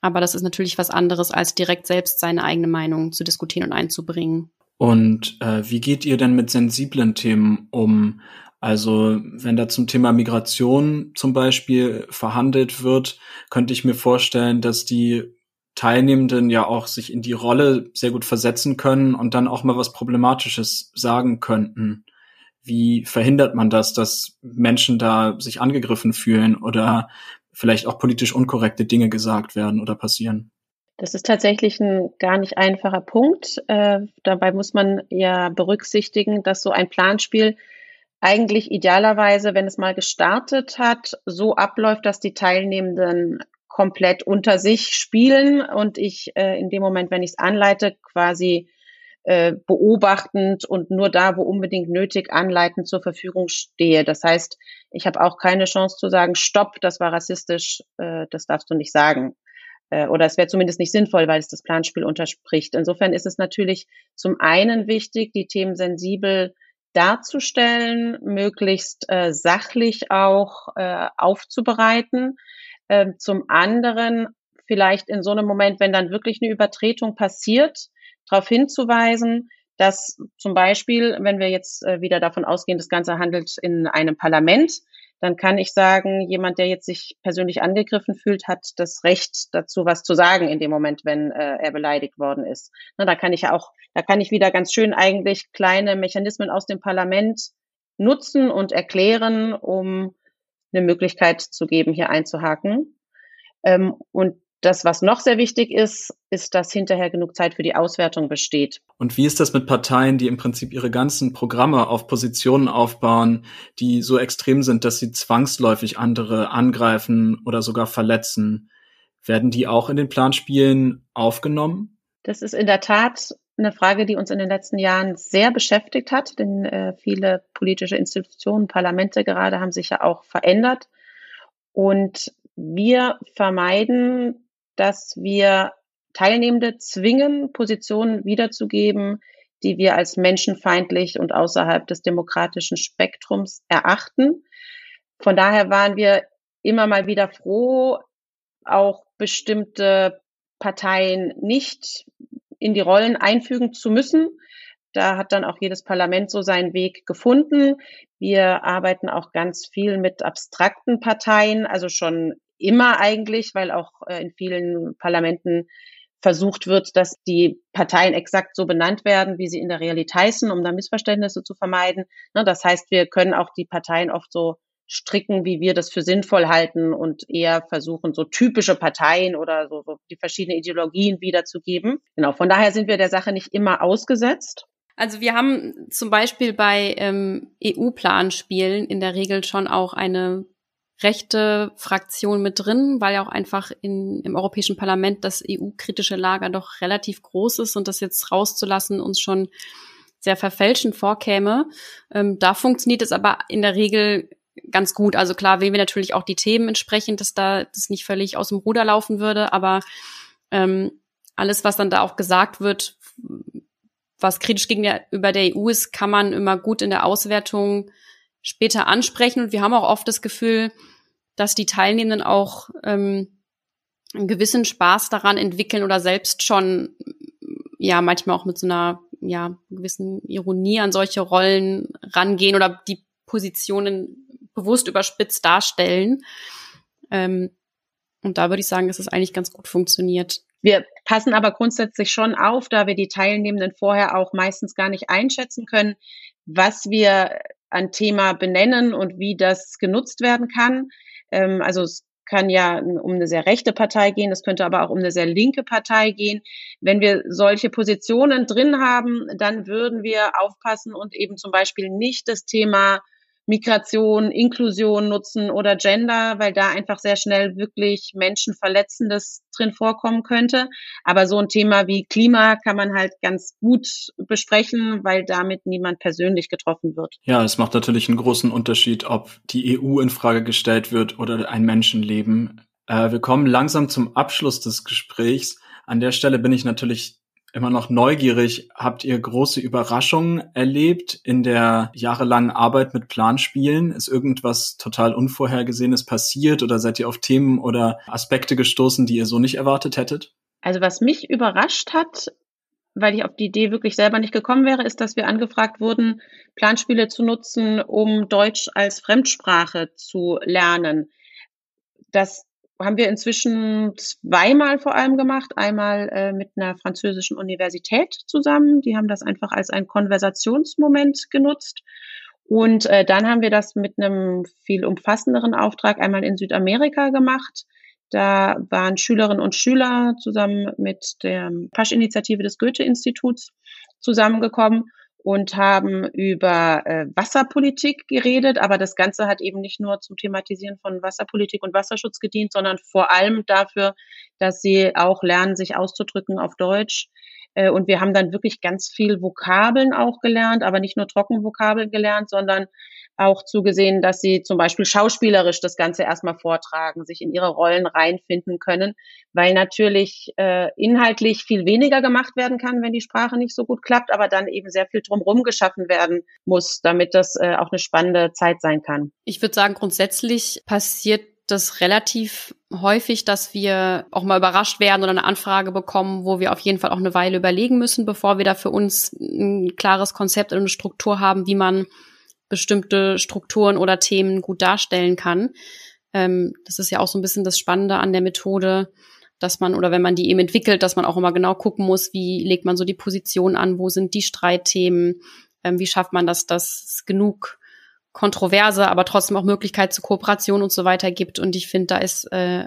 Aber 0.00 0.20
das 0.20 0.34
ist 0.34 0.42
natürlich 0.42 0.78
was 0.78 0.90
anderes, 0.90 1.30
als 1.30 1.54
direkt 1.54 1.86
selbst 1.86 2.20
seine 2.20 2.44
eigene 2.44 2.68
Meinung 2.68 3.12
zu 3.12 3.24
diskutieren 3.24 3.68
und 3.68 3.72
einzubringen. 3.72 4.50
Und 4.76 5.38
äh, 5.40 5.62
wie 5.64 5.80
geht 5.80 6.04
ihr 6.04 6.16
denn 6.16 6.34
mit 6.34 6.50
sensiblen 6.50 7.14
Themen 7.14 7.68
um? 7.70 8.20
Also 8.60 9.20
wenn 9.22 9.56
da 9.56 9.68
zum 9.68 9.86
Thema 9.86 10.12
Migration 10.12 11.12
zum 11.14 11.32
Beispiel 11.32 12.06
verhandelt 12.10 12.82
wird, 12.82 13.18
könnte 13.50 13.72
ich 13.72 13.84
mir 13.84 13.94
vorstellen, 13.94 14.60
dass 14.60 14.84
die 14.84 15.24
Teilnehmenden 15.74 16.50
ja 16.50 16.66
auch 16.66 16.88
sich 16.88 17.12
in 17.12 17.22
die 17.22 17.32
Rolle 17.32 17.90
sehr 17.94 18.10
gut 18.10 18.24
versetzen 18.24 18.76
können 18.76 19.14
und 19.14 19.34
dann 19.34 19.46
auch 19.46 19.62
mal 19.62 19.76
was 19.76 19.92
Problematisches 19.92 20.90
sagen 20.94 21.38
könnten. 21.38 22.04
Wie 22.68 23.04
verhindert 23.04 23.54
man 23.54 23.70
das, 23.70 23.92
dass 23.92 24.38
Menschen 24.42 24.98
da 24.98 25.36
sich 25.38 25.60
angegriffen 25.60 26.12
fühlen 26.12 26.56
oder 26.56 27.08
vielleicht 27.52 27.86
auch 27.86 27.98
politisch 27.98 28.34
unkorrekte 28.34 28.84
Dinge 28.84 29.08
gesagt 29.08 29.56
werden 29.56 29.80
oder 29.80 29.94
passieren? 29.94 30.50
Das 30.98 31.14
ist 31.14 31.26
tatsächlich 31.26 31.80
ein 31.80 32.10
gar 32.18 32.38
nicht 32.38 32.58
einfacher 32.58 33.00
Punkt. 33.00 33.62
Äh, 33.68 34.00
dabei 34.24 34.52
muss 34.52 34.74
man 34.74 35.02
ja 35.10 35.48
berücksichtigen, 35.48 36.42
dass 36.42 36.60
so 36.60 36.70
ein 36.70 36.88
Planspiel 36.88 37.56
eigentlich 38.20 38.70
idealerweise, 38.70 39.54
wenn 39.54 39.66
es 39.66 39.78
mal 39.78 39.94
gestartet 39.94 40.78
hat, 40.78 41.12
so 41.24 41.54
abläuft, 41.54 42.04
dass 42.04 42.18
die 42.18 42.34
Teilnehmenden 42.34 43.38
komplett 43.68 44.24
unter 44.24 44.58
sich 44.58 44.88
spielen 44.88 45.60
und 45.60 45.98
ich 45.98 46.32
äh, 46.34 46.58
in 46.58 46.68
dem 46.68 46.82
Moment, 46.82 47.12
wenn 47.12 47.22
ich 47.22 47.30
es 47.30 47.38
anleite, 47.38 47.96
quasi 48.02 48.68
äh, 49.24 49.54
beobachtend 49.66 50.64
und 50.64 50.90
nur 50.90 51.10
da, 51.10 51.36
wo 51.36 51.42
unbedingt 51.42 51.90
nötig, 51.90 52.32
anleitend 52.32 52.88
zur 52.88 53.02
Verfügung 53.02 53.48
stehe. 53.48 54.04
Das 54.04 54.22
heißt, 54.22 54.58
ich 54.90 55.06
habe 55.06 55.20
auch 55.20 55.36
keine 55.38 55.64
Chance 55.64 55.96
zu 55.98 56.08
sagen, 56.08 56.34
stopp, 56.34 56.80
das 56.80 57.00
war 57.00 57.12
rassistisch, 57.12 57.82
äh, 57.98 58.26
das 58.30 58.46
darfst 58.46 58.70
du 58.70 58.74
nicht 58.74 58.92
sagen. 58.92 59.34
Äh, 59.90 60.06
oder 60.08 60.26
es 60.26 60.36
wäre 60.36 60.48
zumindest 60.48 60.78
nicht 60.78 60.92
sinnvoll, 60.92 61.28
weil 61.28 61.40
es 61.40 61.48
das 61.48 61.62
Planspiel 61.62 62.04
unterspricht. 62.04 62.74
Insofern 62.74 63.12
ist 63.12 63.26
es 63.26 63.38
natürlich 63.38 63.86
zum 64.14 64.36
einen 64.38 64.86
wichtig, 64.86 65.32
die 65.32 65.46
Themen 65.46 65.76
sensibel 65.76 66.54
darzustellen, 66.92 68.18
möglichst 68.22 69.04
äh, 69.08 69.32
sachlich 69.32 70.10
auch 70.10 70.68
äh, 70.76 71.08
aufzubereiten. 71.16 72.36
Äh, 72.88 73.12
zum 73.18 73.44
anderen 73.48 74.28
vielleicht 74.66 75.08
in 75.08 75.22
so 75.22 75.30
einem 75.30 75.46
Moment, 75.46 75.80
wenn 75.80 75.92
dann 75.92 76.10
wirklich 76.10 76.38
eine 76.42 76.52
Übertretung 76.52 77.14
passiert, 77.14 77.88
darauf 78.30 78.48
hinzuweisen, 78.48 79.50
dass 79.76 80.18
zum 80.36 80.54
Beispiel, 80.54 81.16
wenn 81.20 81.38
wir 81.38 81.50
jetzt 81.50 81.84
äh, 81.84 82.00
wieder 82.00 82.20
davon 82.20 82.44
ausgehen, 82.44 82.78
das 82.78 82.88
Ganze 82.88 83.18
handelt 83.18 83.56
in 83.62 83.86
einem 83.86 84.16
Parlament, 84.16 84.72
dann 85.20 85.36
kann 85.36 85.58
ich 85.58 85.72
sagen, 85.72 86.28
jemand, 86.28 86.58
der 86.58 86.66
jetzt 86.66 86.86
sich 86.86 87.16
persönlich 87.22 87.60
angegriffen 87.60 88.14
fühlt, 88.14 88.46
hat 88.46 88.70
das 88.76 89.02
Recht 89.02 89.48
dazu, 89.52 89.84
was 89.84 90.02
zu 90.02 90.14
sagen 90.14 90.48
in 90.48 90.60
dem 90.60 90.70
Moment, 90.70 91.02
wenn 91.04 91.32
äh, 91.32 91.56
er 91.60 91.72
beleidigt 91.72 92.18
worden 92.18 92.46
ist. 92.46 92.72
Na, 92.96 93.04
da 93.04 93.14
kann 93.16 93.32
ich 93.32 93.42
ja 93.42 93.52
auch, 93.52 93.72
da 93.94 94.02
kann 94.02 94.20
ich 94.20 94.30
wieder 94.30 94.50
ganz 94.50 94.72
schön 94.72 94.94
eigentlich 94.94 95.50
kleine 95.52 95.96
Mechanismen 95.96 96.50
aus 96.50 96.66
dem 96.66 96.80
Parlament 96.80 97.50
nutzen 97.96 98.50
und 98.50 98.70
erklären, 98.70 99.54
um 99.54 100.14
eine 100.72 100.84
Möglichkeit 100.84 101.40
zu 101.40 101.66
geben, 101.66 101.92
hier 101.92 102.10
einzuhaken. 102.10 102.98
Ähm, 103.64 103.96
und 104.12 104.40
das, 104.60 104.84
was 104.84 105.02
noch 105.02 105.20
sehr 105.20 105.38
wichtig 105.38 105.70
ist, 105.70 106.14
ist, 106.30 106.54
dass 106.54 106.72
hinterher 106.72 107.10
genug 107.10 107.36
Zeit 107.36 107.54
für 107.54 107.62
die 107.62 107.76
Auswertung 107.76 108.28
besteht. 108.28 108.80
Und 108.96 109.16
wie 109.16 109.26
ist 109.26 109.38
das 109.38 109.52
mit 109.52 109.66
Parteien, 109.66 110.18
die 110.18 110.26
im 110.26 110.36
Prinzip 110.36 110.72
ihre 110.72 110.90
ganzen 110.90 111.32
Programme 111.32 111.86
auf 111.86 112.08
Positionen 112.08 112.68
aufbauen, 112.68 113.44
die 113.78 114.02
so 114.02 114.18
extrem 114.18 114.62
sind, 114.62 114.84
dass 114.84 114.98
sie 114.98 115.12
zwangsläufig 115.12 115.98
andere 115.98 116.50
angreifen 116.50 117.40
oder 117.46 117.62
sogar 117.62 117.86
verletzen? 117.86 118.70
Werden 119.24 119.50
die 119.50 119.66
auch 119.66 119.90
in 119.90 119.96
den 119.96 120.08
Planspielen 120.08 121.06
aufgenommen? 121.14 121.98
Das 122.24 122.42
ist 122.42 122.54
in 122.54 122.66
der 122.66 122.80
Tat 122.80 123.34
eine 123.58 123.72
Frage, 123.72 124.06
die 124.06 124.16
uns 124.16 124.30
in 124.30 124.38
den 124.38 124.48
letzten 124.48 124.78
Jahren 124.78 125.16
sehr 125.16 125.50
beschäftigt 125.50 126.12
hat, 126.12 126.38
denn 126.38 126.64
äh, 126.64 126.94
viele 126.96 127.44
politische 127.54 127.96
Institutionen, 127.96 128.68
Parlamente 128.68 129.24
gerade 129.24 129.60
haben 129.60 129.72
sich 129.72 129.90
ja 129.90 130.00
auch 130.00 130.24
verändert. 130.24 130.88
Und 131.72 132.32
wir 132.56 133.18
vermeiden 133.34 134.47
dass 134.78 135.14
wir 135.16 135.72
Teilnehmende 136.12 136.78
zwingen, 136.78 137.52
Positionen 137.52 138.24
wiederzugeben, 138.24 139.20
die 139.62 139.76
wir 139.76 139.96
als 139.96 140.16
menschenfeindlich 140.16 141.18
und 141.18 141.32
außerhalb 141.32 141.86
des 141.86 142.02
demokratischen 142.02 142.76
Spektrums 142.76 143.62
erachten. 143.68 144.44
Von 145.20 145.36
daher 145.36 145.68
waren 145.68 145.96
wir 145.96 146.22
immer 146.62 146.86
mal 146.86 147.06
wieder 147.06 147.28
froh, 147.28 147.98
auch 148.64 149.04
bestimmte 149.16 150.20
Parteien 150.58 151.34
nicht 151.40 152.06
in 152.58 152.74
die 152.74 152.80
Rollen 152.80 153.16
einfügen 153.16 153.72
zu 153.72 153.90
müssen. 153.90 154.28
Da 154.92 155.16
hat 155.16 155.32
dann 155.32 155.44
auch 155.44 155.58
jedes 155.60 155.82
Parlament 155.82 156.30
so 156.30 156.42
seinen 156.42 156.72
Weg 156.72 157.04
gefunden. 157.04 157.76
Wir 158.18 158.64
arbeiten 158.64 159.08
auch 159.08 159.32
ganz 159.32 159.68
viel 159.72 159.98
mit 159.98 160.24
abstrakten 160.24 161.00
Parteien, 161.00 161.66
also 161.66 161.88
schon 161.88 162.34
immer 162.58 163.00
eigentlich, 163.00 163.52
weil 163.54 163.70
auch 163.70 163.92
äh, 164.06 164.22
in 164.22 164.32
vielen 164.32 164.96
Parlamenten 164.98 165.68
versucht 166.20 166.66
wird, 166.66 166.96
dass 166.96 167.22
die 167.26 167.62
Parteien 167.72 168.14
exakt 168.14 168.56
so 168.56 168.66
benannt 168.66 169.04
werden, 169.04 169.38
wie 169.38 169.46
sie 169.46 169.60
in 169.60 169.68
der 169.68 169.80
Realität 169.80 170.14
heißen, 170.14 170.50
um 170.50 170.64
da 170.64 170.72
Missverständnisse 170.72 171.42
zu 171.42 171.54
vermeiden. 171.54 172.04
Ne, 172.34 172.44
das 172.44 172.64
heißt, 172.64 172.90
wir 172.90 173.06
können 173.06 173.34
auch 173.34 173.50
die 173.56 173.66
Parteien 173.66 174.10
oft 174.10 174.32
so 174.32 174.56
stricken, 174.88 175.44
wie 175.44 175.60
wir 175.60 175.74
das 175.74 175.92
für 175.92 176.02
sinnvoll 176.02 176.46
halten 176.46 176.94
und 176.94 177.22
eher 177.28 177.62
versuchen, 177.68 178.14
so 178.14 178.24
typische 178.24 178.74
Parteien 178.74 179.36
oder 179.36 179.68
so, 179.68 179.82
so 179.84 179.98
die 180.10 180.16
verschiedenen 180.16 180.58
Ideologien 180.58 181.20
wiederzugeben. 181.20 181.98
Genau, 182.16 182.32
von 182.32 182.48
daher 182.48 182.72
sind 182.72 182.88
wir 182.88 182.96
der 182.96 183.10
Sache 183.10 183.32
nicht 183.32 183.52
immer 183.52 183.82
ausgesetzt. 183.82 184.66
Also 184.96 185.20
wir 185.20 185.34
haben 185.34 185.86
zum 185.90 186.10
Beispiel 186.10 186.54
bei 186.54 186.94
ähm, 186.96 187.54
EU-Planspielen 187.64 188.86
in 188.86 188.98
der 188.98 189.14
Regel 189.14 189.44
schon 189.44 189.68
auch 189.68 189.92
eine 189.92 190.44
rechte 191.02 191.72
Fraktion 191.76 192.42
mit 192.42 192.58
drin, 192.58 193.00
weil 193.00 193.14
ja 193.14 193.24
auch 193.24 193.28
einfach 193.28 193.70
in, 193.82 194.20
im 194.22 194.34
Europäischen 194.34 194.76
Parlament 194.76 195.24
das 195.24 195.42
EU-kritische 195.48 196.16
Lager 196.16 196.50
doch 196.50 196.80
relativ 196.80 197.22
groß 197.22 197.60
ist 197.60 197.76
und 197.76 197.88
das 197.88 198.00
jetzt 198.00 198.32
rauszulassen 198.32 199.00
uns 199.00 199.20
schon 199.20 199.48
sehr 200.18 200.36
verfälschend 200.36 200.96
vorkäme. 200.96 201.66
Ähm, 202.10 202.38
da 202.38 202.54
funktioniert 202.54 203.02
es 203.02 203.12
aber 203.12 203.38
in 203.48 203.62
der 203.62 203.76
Regel 203.76 204.28
ganz 204.70 204.92
gut. 204.94 205.14
Also 205.14 205.34
klar 205.34 205.60
wählen 205.60 205.72
wir 205.72 205.78
natürlich 205.78 206.14
auch 206.14 206.24
die 206.24 206.34
Themen 206.34 206.68
entsprechend, 206.68 207.20
dass 207.20 207.34
da 207.34 207.64
das 207.64 207.90
nicht 207.90 208.04
völlig 208.04 208.36
aus 208.36 208.48
dem 208.48 208.58
Ruder 208.58 208.84
laufen 208.84 209.20
würde, 209.20 209.52
aber 209.52 209.80
ähm, 210.50 210.90
alles, 211.36 211.62
was 211.62 211.76
dann 211.76 211.90
da 211.90 212.00
auch 212.00 212.16
gesagt 212.16 212.60
wird, 212.60 212.96
was 214.18 214.40
kritisch 214.40 214.66
gegenüber 214.66 215.30
der 215.30 215.56
EU 215.56 215.68
ist, 215.68 215.92
kann 215.92 216.10
man 216.10 216.32
immer 216.32 216.56
gut 216.56 216.82
in 216.82 216.90
der 216.90 217.06
Auswertung 217.06 217.90
später 218.48 218.86
ansprechen. 218.86 219.44
Und 219.44 219.52
wir 219.52 219.60
haben 219.60 219.74
auch 219.74 219.88
oft 219.88 220.08
das 220.08 220.22
Gefühl, 220.22 220.72
dass 221.36 221.54
die 221.54 221.66
Teilnehmenden 221.66 222.22
auch 222.22 222.70
ähm, 222.82 223.42
einen 224.14 224.26
gewissen 224.26 224.64
Spaß 224.64 225.10
daran 225.10 225.36
entwickeln 225.36 225.82
oder 225.82 226.00
selbst 226.00 226.42
schon, 226.42 226.96
ja, 227.78 228.00
manchmal 228.00 228.36
auch 228.36 228.46
mit 228.46 228.58
so 228.58 228.66
einer, 228.66 229.00
ja, 229.20 229.58
gewissen 229.70 230.22
Ironie 230.26 230.80
an 230.80 230.92
solche 230.92 231.20
Rollen 231.20 231.88
rangehen 232.14 232.56
oder 232.56 232.80
die 232.88 233.04
Positionen 233.26 234.26
bewusst 234.54 234.88
überspitzt 234.88 235.44
darstellen. 235.44 236.20
Ähm, 237.10 237.50
und 238.22 238.38
da 238.38 238.48
würde 238.48 238.60
ich 238.60 238.66
sagen, 238.66 238.88
dass 238.88 238.98
es 238.98 239.08
eigentlich 239.08 239.34
ganz 239.34 239.52
gut 239.52 239.68
funktioniert. 239.68 240.40
Wir 240.62 240.86
passen 241.04 241.34
aber 241.34 241.52
grundsätzlich 241.52 242.10
schon 242.10 242.34
auf, 242.34 242.68
da 242.68 242.86
wir 242.86 242.94
die 242.94 243.08
Teilnehmenden 243.08 243.74
vorher 243.78 244.16
auch 244.16 244.32
meistens 244.32 244.74
gar 244.74 244.88
nicht 244.88 245.10
einschätzen 245.10 245.66
können, 245.66 245.96
was 246.46 246.88
wir 246.88 247.38
ein 247.70 247.92
Thema 247.92 248.32
benennen 248.32 248.94
und 248.94 249.18
wie 249.18 249.36
das 249.36 249.78
genutzt 249.78 250.20
werden 250.20 250.48
kann. 250.48 250.88
Ähm, 251.30 251.62
also 251.62 251.82
es 251.82 252.04
kann 252.28 252.50
ja 252.50 252.78
um 252.78 253.14
eine 253.14 253.26
sehr 253.26 253.46
rechte 253.46 253.72
Partei 253.72 254.10
gehen, 254.10 254.30
es 254.30 254.42
könnte 254.42 254.64
aber 254.64 254.82
auch 254.82 254.90
um 254.90 254.98
eine 254.98 255.10
sehr 255.10 255.26
linke 255.26 255.62
Partei 255.62 256.10
gehen. 256.10 256.42
Wenn 256.80 257.00
wir 257.00 257.22
solche 257.28 257.70
Positionen 257.70 258.46
drin 258.46 258.80
haben, 258.80 259.26
dann 259.38 259.66
würden 259.66 260.02
wir 260.02 260.32
aufpassen 260.38 260.94
und 260.94 261.14
eben 261.14 261.36
zum 261.36 261.50
Beispiel 261.50 261.88
nicht 261.88 262.28
das 262.28 262.44
Thema 262.44 263.00
Migration, 263.48 264.30
Inklusion 264.30 265.08
nutzen 265.08 265.50
oder 265.50 265.74
Gender, 265.76 266.38
weil 266.38 266.52
da 266.52 266.68
einfach 266.68 266.98
sehr 266.98 267.16
schnell 267.16 267.56
wirklich 267.56 268.12
Menschenverletzendes 268.14 269.42
drin 269.56 269.72
vorkommen 269.72 270.22
könnte. 270.22 270.68
Aber 271.02 271.26
so 271.26 271.38
ein 271.38 271.48
Thema 271.48 271.86
wie 271.86 272.04
Klima 272.04 272.56
kann 272.56 272.76
man 272.76 272.94
halt 272.94 273.12
ganz 273.22 273.56
gut 273.60 273.88
besprechen, 274.18 275.00
weil 275.02 275.24
damit 275.24 275.64
niemand 275.64 275.98
persönlich 275.98 276.50
getroffen 276.50 276.94
wird. 276.94 277.16
Ja, 277.22 277.42
es 277.42 277.56
macht 277.56 277.72
natürlich 277.72 278.08
einen 278.08 278.18
großen 278.18 278.50
Unterschied, 278.50 279.04
ob 279.04 279.30
die 279.50 279.80
EU 279.80 280.00
in 280.00 280.10
Frage 280.10 280.44
gestellt 280.44 280.92
wird 280.92 281.18
oder 281.18 281.48
ein 281.48 281.62
Menschenleben. 281.62 282.60
Äh, 282.86 283.12
wir 283.12 283.20
kommen 283.20 283.46
langsam 283.46 283.88
zum 283.88 284.14
Abschluss 284.14 284.60
des 284.60 284.84
Gesprächs. 284.84 285.58
An 285.86 286.00
der 286.00 286.12
Stelle 286.12 286.38
bin 286.38 286.52
ich 286.52 286.66
natürlich 286.66 287.18
immer 287.52 287.70
noch 287.70 287.90
neugierig. 287.90 288.68
Habt 288.74 289.04
ihr 289.04 289.18
große 289.18 289.60
Überraschungen 289.60 290.42
erlebt 290.54 291.18
in 291.22 291.42
der 291.42 291.90
jahrelangen 291.94 292.50
Arbeit 292.50 292.94
mit 292.94 293.08
Planspielen? 293.08 293.92
Ist 293.92 294.08
irgendwas 294.08 294.76
total 294.76 295.14
Unvorhergesehenes 295.14 296.04
passiert 296.04 296.62
oder 296.62 296.78
seid 296.78 296.98
ihr 296.98 297.08
auf 297.08 297.18
Themen 297.18 297.58
oder 297.58 297.98
Aspekte 298.06 298.56
gestoßen, 298.56 299.06
die 299.06 299.16
ihr 299.16 299.26
so 299.26 299.38
nicht 299.38 299.56
erwartet 299.56 299.96
hättet? 299.96 300.34
Also 300.60 300.80
was 300.80 301.00
mich 301.00 301.30
überrascht 301.30 301.94
hat, 301.94 302.28
weil 302.94 303.14
ich 303.14 303.24
auf 303.24 303.36
die 303.36 303.46
Idee 303.46 303.70
wirklich 303.70 303.94
selber 303.94 304.18
nicht 304.18 304.32
gekommen 304.32 304.66
wäre, 304.66 304.82
ist, 304.82 305.00
dass 305.00 305.16
wir 305.16 305.26
angefragt 305.26 305.80
wurden, 305.80 306.20
Planspiele 306.56 307.08
zu 307.08 307.24
nutzen, 307.24 307.80
um 307.80 308.28
Deutsch 308.28 308.68
als 308.74 309.00
Fremdsprache 309.00 309.90
zu 309.94 310.38
lernen. 310.42 311.10
Das 312.10 312.47
haben 312.80 312.96
wir 312.96 313.08
inzwischen 313.08 313.92
zweimal 313.96 314.78
vor 314.78 314.94
allem 314.94 315.16
gemacht. 315.16 315.52
Einmal 315.56 316.08
äh, 316.12 316.32
mit 316.32 316.50
einer 316.56 316.76
französischen 316.76 317.36
Universität 317.36 318.14
zusammen. 318.26 318.80
Die 318.80 318.96
haben 318.96 319.08
das 319.08 319.22
einfach 319.22 319.50
als 319.50 319.70
ein 319.70 319.86
Konversationsmoment 319.86 321.30
genutzt. 321.30 321.82
Und 322.44 322.86
äh, 322.86 323.04
dann 323.04 323.28
haben 323.28 323.42
wir 323.42 323.50
das 323.50 323.74
mit 323.74 323.94
einem 323.98 324.44
viel 324.64 324.84
umfassenderen 324.84 325.54
Auftrag 325.54 326.00
einmal 326.00 326.24
in 326.24 326.36
Südamerika 326.36 327.10
gemacht. 327.10 327.66
Da 328.10 328.56
waren 328.70 328.96
Schülerinnen 328.96 329.42
und 329.42 329.54
Schüler 329.54 330.14
zusammen 330.22 330.72
mit 330.78 331.16
der 331.22 331.50
Pasch-Initiative 331.72 332.42
des 332.42 332.56
Goethe-Instituts 332.56 333.50
zusammengekommen 334.00 334.84
und 335.28 335.56
haben 335.56 336.04
über 336.14 336.86
äh, 336.86 337.04
Wasserpolitik 337.14 338.08
geredet. 338.08 338.56
Aber 338.56 338.78
das 338.78 338.94
Ganze 338.94 339.26
hat 339.26 339.42
eben 339.42 339.60
nicht 339.60 339.78
nur 339.78 340.00
zum 340.00 340.16
Thematisieren 340.16 340.78
von 340.80 341.02
Wasserpolitik 341.02 341.62
und 341.62 341.74
Wasserschutz 341.74 342.18
gedient, 342.18 342.50
sondern 342.50 342.78
vor 342.90 343.12
allem 343.12 343.44
dafür, 343.44 343.94
dass 344.38 344.62
sie 344.62 344.96
auch 344.96 345.22
lernen, 345.22 345.54
sich 345.54 345.76
auszudrücken 345.76 346.38
auf 346.38 346.54
Deutsch. 346.56 347.10
Äh, 347.54 347.70
und 347.70 347.88
wir 347.88 348.00
haben 348.00 348.14
dann 348.14 348.32
wirklich 348.32 348.60
ganz 348.60 348.88
viel 348.88 349.20
Vokabeln 349.20 349.92
auch 349.92 350.20
gelernt, 350.20 350.62
aber 350.62 350.80
nicht 350.80 350.96
nur 350.96 351.06
Trockenvokabeln 351.06 351.90
gelernt, 351.90 352.30
sondern 352.30 352.66
auch 353.18 353.44
zugesehen, 353.44 354.00
dass 354.00 354.20
sie 354.20 354.42
zum 354.42 354.56
Beispiel 354.56 354.84
schauspielerisch 354.84 355.60
das 355.60 355.76
Ganze 355.76 356.04
erstmal 356.04 356.38
vortragen, 356.38 357.04
sich 357.04 357.20
in 357.20 357.32
ihre 357.32 357.48
Rollen 357.48 357.86
reinfinden 357.86 358.60
können, 358.60 358.94
weil 359.32 359.54
natürlich 359.54 360.32
äh, 360.36 360.68
inhaltlich 360.76 361.42
viel 361.42 361.66
weniger 361.66 362.00
gemacht 362.00 362.36
werden 362.36 362.58
kann, 362.58 362.80
wenn 362.80 362.92
die 362.92 363.00
Sprache 363.00 363.36
nicht 363.36 363.54
so 363.54 363.64
gut 363.64 363.82
klappt, 363.82 364.12
aber 364.12 364.28
dann 364.28 364.46
eben 364.46 364.70
sehr 364.70 364.86
viel 364.86 365.02
drumherum 365.06 365.42
geschaffen 365.42 365.88
werden 365.88 366.22
muss, 366.44 366.80
damit 366.80 367.12
das 367.12 367.34
äh, 367.34 367.56
auch 367.56 367.72
eine 367.72 367.80
spannende 367.80 368.32
Zeit 368.32 368.60
sein 368.60 368.82
kann. 368.82 369.10
Ich 369.24 369.42
würde 369.42 369.54
sagen, 369.54 369.74
grundsätzlich 369.74 370.62
passiert 370.64 371.22
das 371.50 371.80
relativ 371.80 372.54
häufig, 372.72 373.24
dass 373.24 373.54
wir 373.54 374.06
auch 374.10 374.22
mal 374.22 374.38
überrascht 374.38 374.80
werden 374.80 375.02
oder 375.02 375.10
eine 375.10 375.24
Anfrage 375.24 375.72
bekommen, 375.72 376.24
wo 376.24 376.40
wir 376.40 376.52
auf 376.52 376.60
jeden 376.60 376.78
Fall 376.78 376.90
auch 376.90 376.98
eine 376.98 377.14
Weile 377.14 377.38
überlegen 377.38 377.78
müssen, 377.78 378.06
bevor 378.06 378.38
wir 378.38 378.44
da 378.44 378.54
für 378.54 378.70
uns 378.70 379.12
ein 379.12 379.74
klares 379.76 380.14
Konzept 380.14 380.52
und 380.52 380.58
eine 380.58 380.68
Struktur 380.68 381.20
haben, 381.20 381.46
wie 381.46 381.54
man 381.54 381.86
bestimmte 382.48 383.18
Strukturen 383.18 383.76
oder 383.76 383.98
Themen 383.98 384.40
gut 384.40 384.62
darstellen 384.62 385.16
kann. 385.16 385.50
Ähm, 386.12 386.54
das 386.64 386.78
ist 386.78 386.90
ja 386.90 387.00
auch 387.00 387.08
so 387.08 387.18
ein 387.18 387.22
bisschen 387.22 387.44
das 387.44 387.58
Spannende 387.58 387.96
an 387.96 388.12
der 388.12 388.22
Methode, 388.22 388.92
dass 389.38 389.60
man 389.60 389.74
oder 389.74 389.90
wenn 389.90 390.02
man 390.02 390.14
die 390.14 390.30
eben 390.30 390.40
entwickelt, 390.40 390.82
dass 390.82 390.96
man 390.96 391.04
auch 391.04 391.16
immer 391.16 391.32
genau 391.32 391.54
gucken 391.54 391.86
muss, 391.86 392.12
wie 392.12 392.42
legt 392.44 392.64
man 392.64 392.76
so 392.76 392.84
die 392.84 392.94
Position 392.94 393.56
an, 393.56 393.78
wo 393.78 393.88
sind 393.88 394.14
die 394.14 394.22
Streitthemen, 394.22 395.20
ähm, 395.64 395.78
wie 395.78 395.86
schafft 395.86 396.12
man 396.12 396.26
das, 396.26 396.46
dass 396.46 397.04
genug 397.06 397.58
Kontroverse, 398.12 398.88
aber 398.88 399.04
trotzdem 399.04 399.36
auch 399.36 399.44
Möglichkeit 399.44 399.92
zur 399.92 400.02
Kooperation 400.02 400.62
und 400.62 400.72
so 400.72 400.84
weiter 400.84 401.10
gibt. 401.10 401.38
Und 401.38 401.54
ich 401.54 401.68
finde, 401.68 401.86
da 401.86 401.98
ist 401.98 402.24
äh, 402.32 402.66